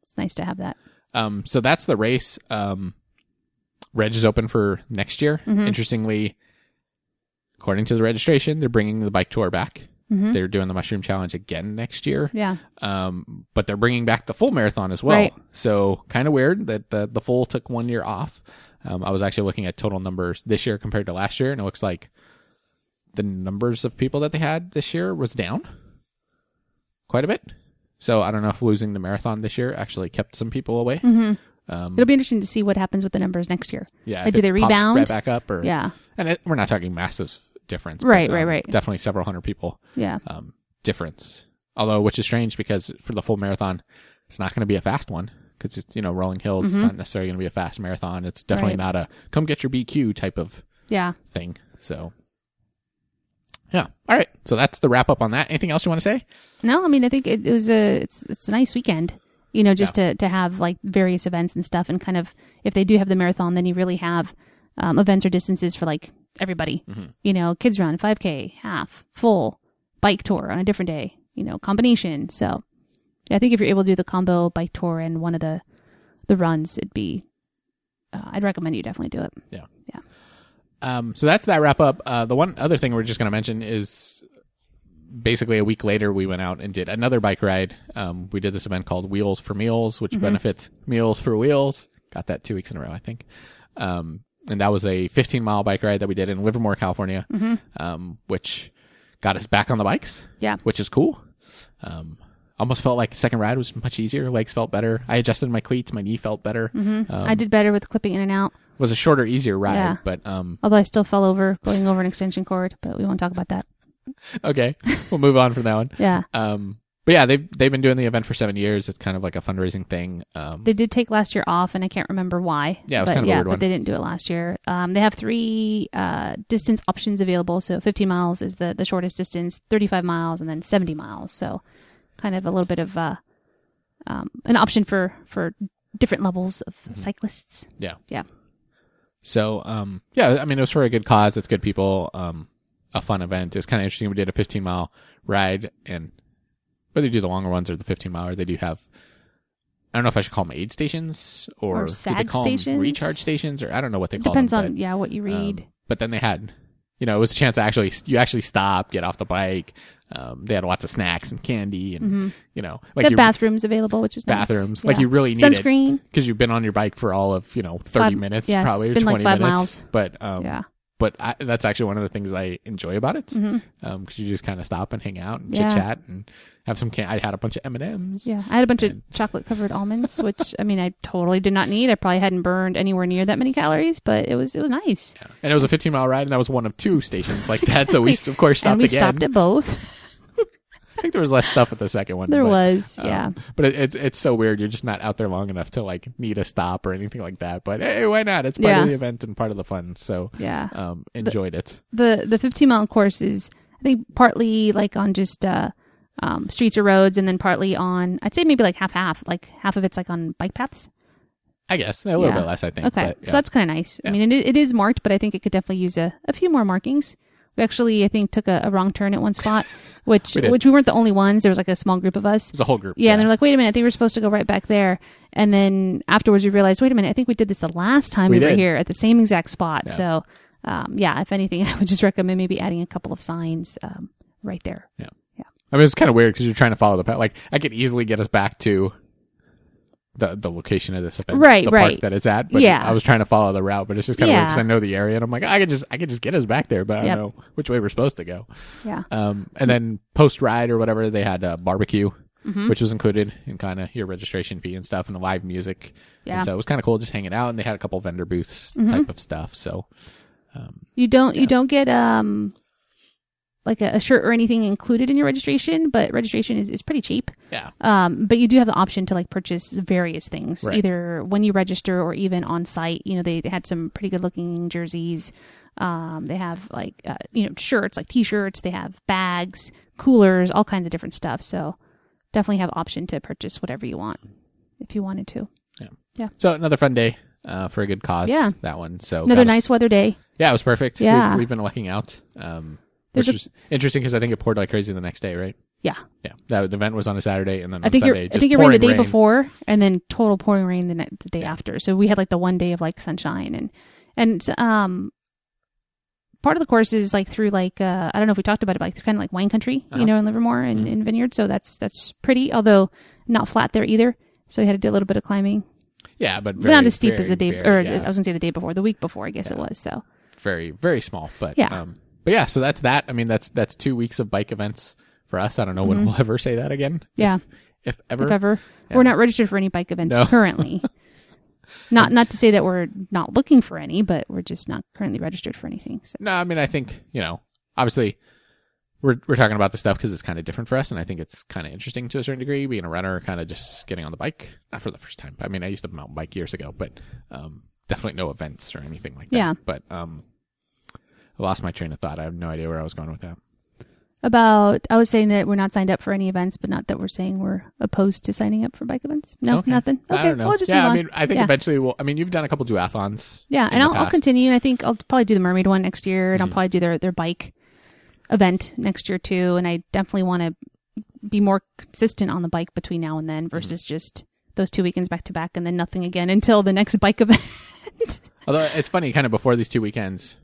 [0.03, 0.77] it's nice to have that.
[1.15, 2.37] Um, so that's the race.
[2.51, 2.93] Um,
[3.93, 5.41] Reg is open for next year.
[5.47, 5.67] Mm-hmm.
[5.67, 6.37] Interestingly,
[7.65, 9.87] according to the registration, they're bringing the bike tour back.
[10.11, 10.33] Mhm.
[10.33, 12.29] They're doing the mushroom challenge again next year.
[12.31, 12.57] Yeah.
[12.79, 15.17] Um, but they're bringing back the full marathon as well.
[15.17, 15.33] Right.
[15.51, 18.43] So kind of weird that the the full took one year off.
[18.83, 21.59] Um, I was actually looking at total numbers this year compared to last year, and
[21.59, 22.11] it looks like
[23.15, 25.63] the numbers of people that they had this year was down
[27.07, 27.41] quite a bit.
[27.97, 30.97] So I don't know if losing the marathon this year actually kept some people away.
[30.97, 31.33] hmm
[31.67, 33.87] Um, It'll be interesting to see what happens with the numbers next year.
[34.05, 34.97] yeah, like, do they rebound?
[34.97, 35.89] right back up, or Yeah.
[36.15, 37.35] and it, we're not talking massive
[37.67, 38.65] difference, Right, right, um, right.
[38.67, 40.19] Definitely several hundred people Yeah.
[40.27, 40.53] um,
[40.83, 41.45] difference.
[41.77, 43.81] Although, which is strange because for the full marathon,
[44.27, 46.67] it's not going to be a fast one because it's you know rolling hills.
[46.67, 48.23] It's not necessarily going to be a fast marathon.
[48.25, 48.81] It's definitely Mm-hmm.
[48.81, 48.93] Right.
[48.93, 51.13] not a come get your BQ type of Yeah.
[51.27, 51.57] thing.
[51.79, 52.13] So,
[53.73, 53.87] yeah.
[54.07, 54.29] All right.
[54.45, 55.49] So that's the wrap up on that.
[55.49, 56.25] Anything else you want to say?
[56.63, 59.19] No, I mean, I think it, it was a it's it's a nice weekend.
[59.51, 62.73] You know, just to to have like various events and stuff, and kind of if
[62.73, 64.35] they do have the marathon, then you really have
[64.77, 66.83] um, events or distances for like everybody.
[67.23, 69.59] You know, kids run, five k, half, full,
[70.01, 71.17] bike tour on a different day.
[71.33, 72.29] You know, combination.
[72.29, 72.63] So,
[73.29, 75.61] I think if you're able to do the combo bike tour and one of the
[76.27, 77.23] the runs, it'd be.
[78.13, 79.33] Uh, I'd recommend you definitely do it.
[79.51, 79.65] Yeah.
[79.93, 79.99] Yeah.
[80.81, 82.01] Um, so that's that wrap up.
[82.05, 84.23] Uh, the one other thing we're just going to mention is
[85.21, 87.75] basically a week later we went out and did another bike ride.
[87.95, 91.87] Um, we did this event called Wheels for Meals, which benefits Meals for Wheels.
[92.11, 93.25] Got that two weeks in a row, I think.
[93.77, 97.25] Um, and that was a 15 mile bike ride that we did in Livermore, California,
[97.77, 98.71] um, which
[99.21, 100.57] got us back on the bikes, Yeah.
[100.63, 101.19] which is cool.
[101.81, 102.17] Um,
[102.59, 104.29] almost felt like the second ride was much easier.
[104.29, 105.03] Legs felt better.
[105.07, 105.91] I adjusted my cleats.
[105.93, 106.71] My knee felt better.
[106.73, 109.75] Um, I did better with clipping in and out, it was a shorter, easier ride,
[109.75, 109.97] Yeah.
[110.03, 112.75] but um, although I still fell over going over an extension cord.
[112.81, 113.65] But we won't talk about that.
[114.43, 114.75] okay,
[115.09, 115.91] we'll move on from that one.
[115.97, 116.23] Yeah.
[116.33, 118.89] Um, but yeah, they've they've been doing the event for seven years.
[118.89, 120.23] It's kind of like a fundraising thing.
[120.33, 122.79] Um, They did take last year off, and I can't remember why.
[122.87, 124.57] Yeah, it was but, kind of yeah, but they didn't do it last year.
[124.67, 127.61] Um, they have three uh, distance options available.
[127.61, 131.31] So 15 miles is the, the shortest distance, 35 miles, and then 70 miles.
[131.31, 131.61] So
[132.17, 133.15] kind of a little bit of uh,
[134.07, 135.53] um, an option for for
[135.97, 136.93] different levels of Mm-hmm.
[136.95, 137.65] cyclists.
[137.79, 137.95] yeah.
[138.09, 138.23] Yeah.
[139.21, 141.37] So um, yeah, I mean it was for a good cause.
[141.37, 142.09] It's good people.
[142.13, 142.47] Um,
[142.93, 143.55] a fun event.
[143.55, 144.07] It's kind of interesting.
[144.09, 144.91] We did a 15 mile
[145.25, 146.11] ride, and
[146.95, 148.81] whether you do the longer ones or the 15 mile, they do have.
[149.93, 152.43] I don't know if I should call them aid stations or, Or do they call
[152.43, 152.77] stations?
[152.79, 154.65] recharge stations, or I don't know what they call depends them.
[154.65, 155.59] on yeah what you read.
[155.61, 156.51] um, but then they had,
[156.99, 159.73] you know, it was a chance to actually you actually stop, get off the bike.
[160.11, 164.01] Um, they had lots of snacks and candy, and you know, like you bathrooms available,
[164.01, 164.47] which is nice.
[164.49, 165.01] bathrooms, like Yeah.
[165.01, 165.99] you really need sunscreen.
[166.09, 168.59] because you've been on your bike for all of you know 30 Five- minutes yeah,
[168.61, 169.83] it's probably or been like 20 five minutes miles.
[169.91, 170.61] but um Yeah.
[170.97, 174.43] But I, that's actually one of the things i enjoy about it because you just
[174.43, 175.61] kind of stop and hang out and Mm-hmm.
[175.61, 175.69] Yeah.
[175.69, 176.31] chit chat and
[176.65, 178.99] have some can i had a bunch of m&ms Yeah, I had a bunch of
[179.13, 181.89] chocolate covered almonds, which I mean, I totally did not need.
[181.91, 185.13] I probably hadn't burned anywhere near that many calories, but it was it was nice.
[185.43, 187.61] and it was a 15 mile ride and that was one of two stations like
[187.61, 189.94] that so we of course stopped and we again stopped at both.
[190.97, 193.31] I think there was less stuff at the second one There but, was, um, yeah.
[193.55, 196.07] but it, it's it's so weird you're just not out there long enough to like
[196.17, 198.81] need a stop or anything like that but hey why not it's part Yeah.
[198.83, 200.69] of the event and part of the fun so Yeah.
[200.73, 205.43] um enjoyed it the the 15 mile course is I think partly like on just
[205.45, 205.71] uh
[206.23, 209.49] um streets or roads and then partly on I'd say maybe like half half like
[209.59, 210.89] half of it's like on bike paths.
[211.69, 212.35] i guess a little Yeah.
[212.39, 213.07] bit less i think Okay.
[213.07, 213.27] but, yeah.
[213.27, 213.99] So that's kind of nice.
[214.05, 216.33] I mean it, it is marked but I think it could definitely use a, a
[216.33, 217.17] few more markings.
[217.55, 219.65] We actually I think took a, a wrong turn at one spot
[220.05, 221.43] which We which we weren't the only ones.
[221.43, 222.49] There was like a small group of us.
[222.49, 223.89] it was a whole group Yeah, and they're like, wait a minute, I think we're
[223.89, 224.99] supposed to go right back there.
[225.33, 228.13] And then afterwards, we realized, wait a minute, I think we did this the last
[228.13, 229.83] time We we, were here at the same exact spot.
[229.87, 229.93] Yeah.
[229.93, 230.25] So,
[230.63, 234.09] um, yeah, if anything, I would just recommend maybe adding a couple of signs um,
[234.43, 234.87] right there.
[234.97, 235.09] Yeah.
[235.37, 235.45] Yeah.
[235.71, 237.17] I mean, it's kind of weird because you're trying to follow the path.
[237.17, 238.93] Like, I could easily get us back to
[240.17, 241.91] the the location of this event, Right, the right.
[241.91, 242.49] park that it's at.
[242.49, 242.81] But Yeah.
[242.87, 244.63] I was trying to follow the route, but it's just kind of weird because I
[244.63, 246.67] know the area, and I'm like, I could just I could just get us back
[246.69, 247.17] there, but I Yep.
[247.17, 248.47] don't know which way we're supposed to go.
[248.83, 249.03] Yeah.
[249.11, 252.11] Um, and then post ride or whatever, they had a barbecue,
[252.45, 252.69] Mm-hmm.
[252.69, 255.93] which was included in kind of your registration fee and stuff, and the live music.
[256.25, 256.33] Yeah.
[256.33, 256.37] Mm-hmm.
[256.39, 257.99] And so it was kind of cool just hanging out, and they had a couple
[258.01, 259.55] vendor booths type of stuff.
[259.55, 259.85] So
[260.95, 261.41] You don't Yeah.
[261.41, 262.53] you don't get um
[263.65, 267.01] like a, a shirt or anything included in your registration, but registration is, is pretty
[267.01, 267.31] cheap.
[267.51, 270.77] yeah, Um, but you do have the option to like purchase various things, Right.
[270.77, 273.01] either when you register or even on site.
[273.05, 275.31] You know, they, they had some pretty good looking jerseys.
[275.77, 278.61] Um, they have like uh, you know shirts, like t-shirts.
[278.61, 281.41] They have bags, coolers, all kinds of different stuff.
[281.41, 281.75] So
[282.33, 284.17] definitely have option to purchase whatever you want
[284.79, 285.47] if you wanted to.
[285.81, 285.87] Yeah.
[286.15, 286.29] Yeah.
[286.37, 287.17] So another fun day.
[287.47, 288.27] Uh, for a good cause.
[288.27, 288.49] Yeah.
[288.61, 288.99] That one.
[288.99, 290.17] So Another us- nice weather day.
[290.39, 290.99] Yeah, it was perfect.
[290.99, 291.31] Yeah.
[291.31, 292.19] We've, we've been lucking out.
[292.35, 292.79] Um,
[293.15, 295.55] There's which a- interesting because I think it poured like crazy the next day, right?
[295.81, 296.31] Yeah, Yeah.
[296.47, 298.57] That the event was on a Saturday, and then I think Sunday, I think it
[298.57, 298.97] rained the day rain.
[298.97, 301.51] before, and then total pouring rain the, ne- the day Yeah.
[301.51, 301.79] after.
[301.79, 303.71] So we had like the one day of like sunshine and
[304.17, 305.11] and um
[306.41, 308.63] part of the course is like through like uh, I don't know if we talked
[308.63, 309.99] about it, but like kind of like wine country, Uh-huh.
[309.99, 310.87] you know, in Livermore and Mm-hmm.
[310.87, 311.33] in Vineyard.
[311.33, 312.89] So that's that's pretty, although
[313.27, 314.15] not flat there either.
[314.47, 315.63] So we had to do a little bit of climbing,
[316.19, 318.23] Yeah, but very, not as steep as the day, very, or yeah, I was gonna
[318.25, 319.77] say the day before, the week before, I guess it was.
[319.79, 320.03] So
[320.39, 321.29] very very small.
[321.39, 321.81] But Yeah.
[321.81, 321.95] um,
[322.25, 323.05] but yeah, so that's that.
[323.07, 324.97] I mean, that's that's two weeks of bike events
[325.27, 325.57] for us.
[325.59, 326.95] I don't know when we'll ever say that again.
[326.99, 327.21] Mm-hmm.
[327.21, 327.37] yeah,
[327.85, 328.25] If ever.
[328.25, 328.59] if ever
[328.89, 328.97] Yeah.
[328.97, 330.25] we're not registered for any bike events No.
[330.27, 330.83] currently.
[331.89, 335.19] not not to say that we're not looking for any, but we're just not currently
[335.19, 336.01] registered for anything.
[336.03, 337.41] So No, I mean, I think you know,
[337.77, 338.17] obviously,
[339.01, 341.03] we're we're talking about this stuff because it's kind of different for us, and I
[341.03, 342.65] think it's kind of interesting to a certain degree.
[342.65, 345.35] Being a runner, kind of just getting on the bike, not for the first time.
[345.39, 346.91] I mean, I used to mountain bike years ago, but
[347.31, 349.37] um, definitely no events or anything like that.
[349.37, 349.53] Yeah.
[349.65, 350.23] But um,
[351.39, 352.19] I lost my train of thought.
[352.19, 353.37] I have no idea where I was going with that.
[354.23, 356.99] about I was saying that we're not signed up for any events, but not that
[356.99, 359.35] we're saying we're opposed to signing up for bike events.
[359.41, 359.69] No, Okay.
[359.69, 359.99] nothing.
[360.09, 360.47] Okay, I don't know.
[360.49, 360.95] we'll just yeah, move I on.
[360.95, 361.43] mean, I think yeah.
[361.43, 361.95] eventually we'll.
[361.99, 363.43] I mean, you've done a couple duathlons.
[363.49, 364.11] Yeah, in and the I'll, I'll past.
[364.11, 364.47] continue.
[364.47, 366.51] And I think I'll probably do the mermaid one next year, and I'll Mhm.
[366.53, 367.53] probably do their their bike
[368.31, 369.55] event next year too.
[369.57, 370.55] And I definitely want to
[371.27, 373.87] be more consistent on the bike between now and then versus Mm-hmm.
[373.95, 374.25] just
[374.55, 378.21] those two weekends back to back and then nothing again until the next bike event.
[378.47, 380.35] Although it's funny, kind of before these two weekends,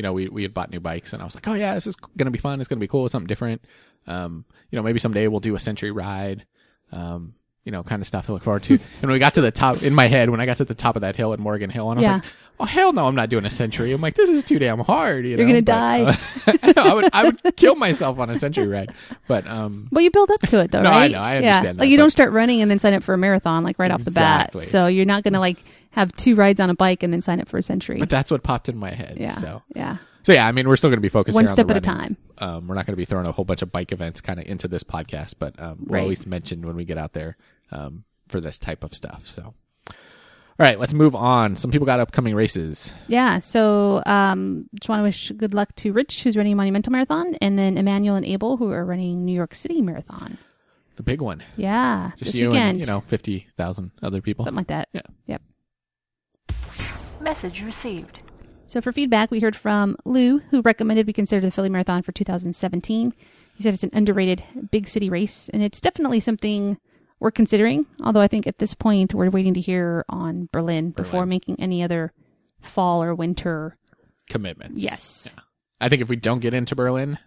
[0.00, 1.86] you know, we we had bought new bikes, and I was like, oh yeah, this
[1.86, 2.58] is gonna be fun.
[2.58, 3.04] It's gonna be cool.
[3.04, 3.62] It's something different.
[4.06, 6.46] Um, you know, maybe someday we'll do a century ride.
[6.90, 7.34] Um,
[7.70, 8.72] you know, kind of stuff to look forward to.
[8.74, 10.74] and when we got to the top, in my head, when I got to the
[10.74, 12.14] top of that hill at Morgan Hill, and I was Yeah.
[12.14, 12.24] like,
[12.58, 13.92] oh hell no, I'm not doing a century.
[13.92, 15.24] I'm like, this is too damn hard.
[15.24, 16.02] You You're gonna But, die.
[16.02, 16.14] uh,
[16.62, 18.92] I, know, I would I would kill myself on a century ride.
[19.28, 21.10] But um, But you build up to it though, No, I right?
[21.12, 21.20] know.
[21.20, 21.36] I yeah.
[21.54, 23.78] understand that, Like you don't start running and then sign up for a marathon like
[23.78, 24.52] right off the bat.
[24.64, 25.62] So you're not gonna like
[25.92, 27.98] have two rides on a bike and then sign up for a century.
[28.00, 29.16] but that's what popped in my head.
[29.20, 29.32] yeah.
[29.34, 29.96] So Yeah.
[30.22, 31.80] so yeah, I mean, we're still gonna be focused One here on step at a
[31.80, 32.16] time.
[32.38, 34.46] um, we're not going to be throwing a whole bunch of bike events kind of
[34.46, 36.02] into this podcast, but um, we'll Right.
[36.04, 37.36] at least mention when we get out there
[37.72, 39.26] um, for this type of stuff.
[39.26, 39.42] So,
[39.88, 39.94] all
[40.58, 41.56] right, let's move on.
[41.56, 42.92] Some people got upcoming races.
[43.08, 43.38] Yeah.
[43.38, 47.58] So um just want to wish good luck to Rich who's running Monumental Marathon and
[47.58, 50.36] then Emmanuel and Abel who are running New York City Marathon.
[50.96, 52.10] The big one, Yeah.
[52.18, 52.70] just this you weekend.
[52.70, 54.44] and you know fifty thousand other people.
[54.44, 54.88] something like that.
[54.92, 55.00] Yeah.
[55.26, 55.42] Yep.
[57.20, 58.22] Message received.
[58.66, 62.12] So for feedback, we heard from Lou, who recommended we consider the Philly Marathon for
[62.12, 63.12] 2017.
[63.56, 66.78] He said it's an underrated big city race, and it's definitely something
[67.20, 67.86] we're considering.
[68.02, 71.28] Although I think at this point we're waiting to hear on Berlin, before Berlin.
[71.28, 72.12] making any other
[72.60, 73.76] fall or winter.
[74.28, 74.80] Commitments.
[74.80, 75.34] Yes,
[75.80, 77.18] I think if we don't get into Berlin,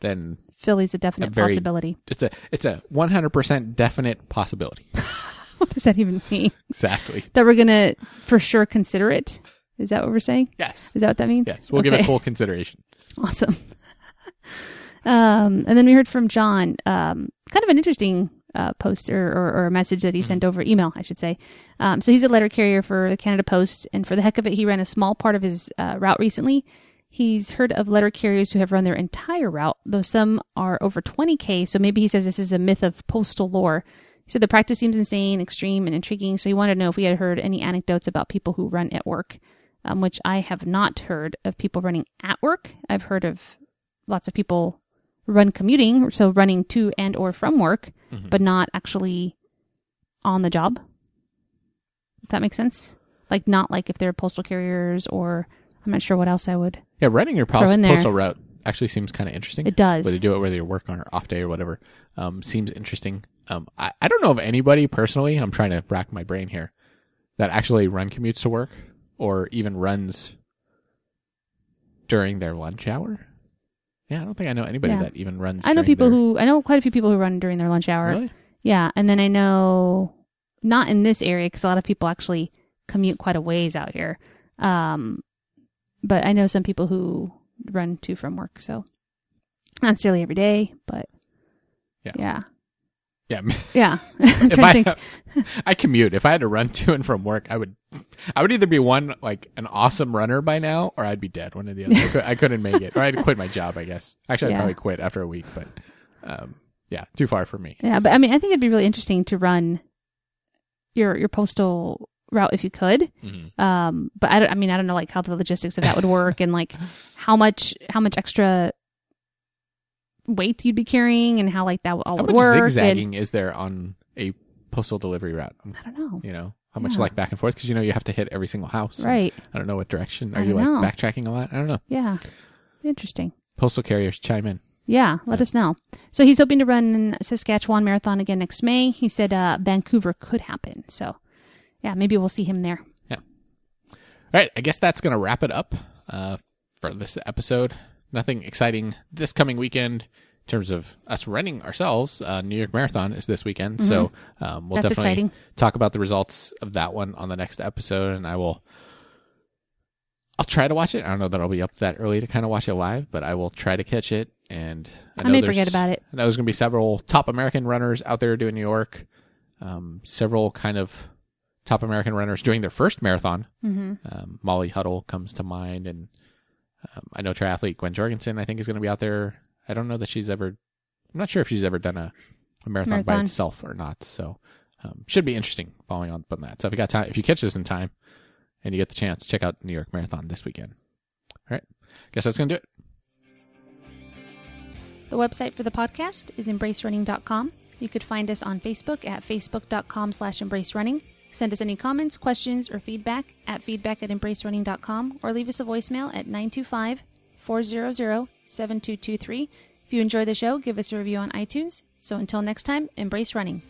[0.00, 1.96] then Philly's a definite A very- possibility.
[2.10, 4.86] it's a it's a one hundred percent definite possibility.
[5.58, 6.52] What does that even mean?
[6.70, 7.24] exactly.
[7.32, 9.40] that we're gonna for sure consider it.
[9.76, 10.50] Is that what we're saying?
[10.56, 10.94] Yes.
[10.94, 11.48] Is that what that means?
[11.48, 11.72] Yes.
[11.72, 12.80] We'll give it full consideration.
[13.18, 13.56] Awesome.
[15.04, 19.28] um, and then we heard from John, um, kind of an interesting uh, post or,
[19.28, 21.38] or, or a message that he sent over email, I should say.
[21.80, 24.46] Um, so he's a letter carrier for the Canada Post, and for the heck of
[24.46, 26.64] it, he ran a small part of his uh, route recently.
[27.10, 31.00] He's heard of letter carriers who have run their entire route, though some are over
[31.00, 31.66] 20k.
[31.66, 33.84] So maybe he says this is a myth of postal lore.
[34.26, 36.36] He said the practice seems insane, extreme, and intriguing.
[36.36, 38.90] So he wanted to know if we had heard any anecdotes about people who run
[38.90, 39.38] at work,
[39.86, 42.74] um, which I have not heard of people running at work.
[42.90, 43.56] I've heard of
[44.06, 44.82] lots of people
[45.28, 47.92] run commuting, so running to and or from work,
[48.28, 49.36] but not actually
[50.24, 50.80] on the job.
[52.24, 52.96] If that makes sense.
[53.30, 55.46] Like not like if they're postal carriers or
[55.84, 56.78] I'm not sure what else I would.
[57.00, 59.66] Yeah, running your pos- postal route actually seems kind of interesting.
[59.66, 60.04] It does.
[60.04, 61.78] Whether you do it whether you work on or off day or whatever,
[62.16, 63.24] um, seems interesting.
[63.48, 65.36] Um, I, I don't know of anybody personally.
[65.36, 66.72] I'm trying to rack my brain here
[67.36, 68.70] that actually run commutes to work
[69.18, 70.34] or even runs
[72.08, 73.26] during their lunch hour.
[74.08, 75.02] Yeah, I don't think I know anybody Yeah.
[75.02, 75.66] that even runs.
[75.66, 77.58] I know during people their- who I know quite a few people who run during
[77.58, 78.08] their lunch hour.
[78.08, 78.30] really.
[78.62, 80.14] Yeah, and then I know
[80.62, 82.50] not in this area because a lot of people actually
[82.88, 84.18] commute quite a ways out here.
[84.58, 85.22] Um,
[86.02, 87.32] but I know some people who
[87.70, 88.84] run to from work, so
[89.82, 91.06] not necessarily every day, but
[92.04, 92.12] Yeah.
[92.16, 92.40] yeah,
[93.28, 93.42] Yeah,
[93.74, 93.98] yeah.
[94.20, 94.96] If I.
[95.66, 97.76] I commute, if I had to run to and from work, I would
[98.34, 101.54] I would either be one like an awesome runner by now, or I'd be dead.
[101.54, 101.94] One of the other.
[101.94, 103.76] I, could, I couldn't make it, or I'd quit my job.
[103.76, 104.16] I guess.
[104.28, 104.58] Actually, I'd Yeah.
[104.58, 105.66] probably quit after a week, but
[106.24, 106.54] um,
[106.90, 107.76] yeah, too far for me.
[107.82, 109.80] Yeah, but I mean, I think it'd be really interesting to run
[110.94, 113.12] your your postal route if you could.
[113.24, 113.58] Mhm.
[113.58, 115.96] Um, but I, don't, I mean, I don't know like how the logistics of that
[115.96, 116.72] would work and like
[117.16, 118.72] how much how much extra
[120.28, 122.56] weight you'd be carrying and how like that all How would much work.
[122.58, 124.32] and- zigzagging is there on a
[124.70, 125.56] postal delivery route?
[125.66, 126.20] I don't know.
[126.22, 127.00] You know, how much Yeah.
[127.00, 127.54] like back and forth?
[127.56, 129.02] Because you know you have to hit every single house.
[129.02, 129.34] Right.
[129.54, 130.34] I don't know what direction.
[130.36, 130.80] Are you like know.
[130.82, 131.52] backtracking a lot?
[131.52, 131.80] I don't know.
[131.88, 132.18] Yeah.
[132.84, 133.32] Interesting.
[133.56, 134.60] Postal carriers chime in.
[134.86, 135.42] Yeah, let Yeah.
[135.42, 135.76] us know.
[136.12, 138.90] So he's hoping to run Saskatchewan Marathon again next May.
[138.90, 140.84] He said uh, Vancouver could happen.
[140.88, 141.16] So,
[141.82, 142.80] yeah, maybe we'll see him there.
[143.10, 143.16] Yeah.
[143.92, 143.96] All
[144.32, 145.74] right, I guess that's going to wrap it up
[146.08, 146.38] uh,
[146.80, 147.74] for this episode.
[148.12, 152.22] Nothing exciting this coming weekend in terms of us running ourselves.
[152.22, 154.82] Uh, New York Marathon is this weekend, so um, we'll Mm-hmm.
[154.82, 155.30] That's definitely exciting.
[155.56, 158.62] talk about the results of that one on the next episode, and I will.
[160.38, 161.04] I'll try to watch it.
[161.04, 163.10] I don't know that I'll be up that early to kind of watch it live,
[163.10, 164.30] but I will try to catch it.
[164.48, 164.88] And
[165.18, 166.02] I know may forget about it.
[166.12, 169.04] I know there's going to be several top American runners out there doing New York.
[169.60, 171.08] Um, several kind of
[171.64, 173.46] top American runners doing their first marathon.
[173.64, 173.94] Mm-hmm.
[174.10, 176.08] Um, Molly Huddle comes to mind, and
[176.94, 178.38] um, I know triathlete Gwen Jorgensen.
[178.38, 179.36] I think is going to be out there.
[179.68, 180.46] I don't know that she's ever.
[180.46, 182.12] I'm not sure if she's ever done a,
[182.66, 184.04] a marathon, by itself or not.
[184.04, 184.38] So
[184.84, 186.60] um, should be interesting following on from that.
[186.60, 187.90] So if you got time, if you catch this in time,
[188.64, 190.74] and you get the chance, check out New York Marathon this weekend.
[191.50, 191.64] All right,
[192.12, 192.64] guess that's gonna do it.
[195.08, 197.52] The website for the podcast is embracerunning.com.
[197.80, 201.02] You could find us on Facebook at facebook.com slash embracerunning.
[201.30, 205.64] Send us any comments, questions, or feedback at feedback at embracerunning.com or leave us a
[205.64, 207.02] voicemail at 925
[207.36, 209.50] 400 7223.
[209.86, 211.82] If you enjoy the show, give us a review on iTunes.
[211.98, 213.62] So until next time, embrace running.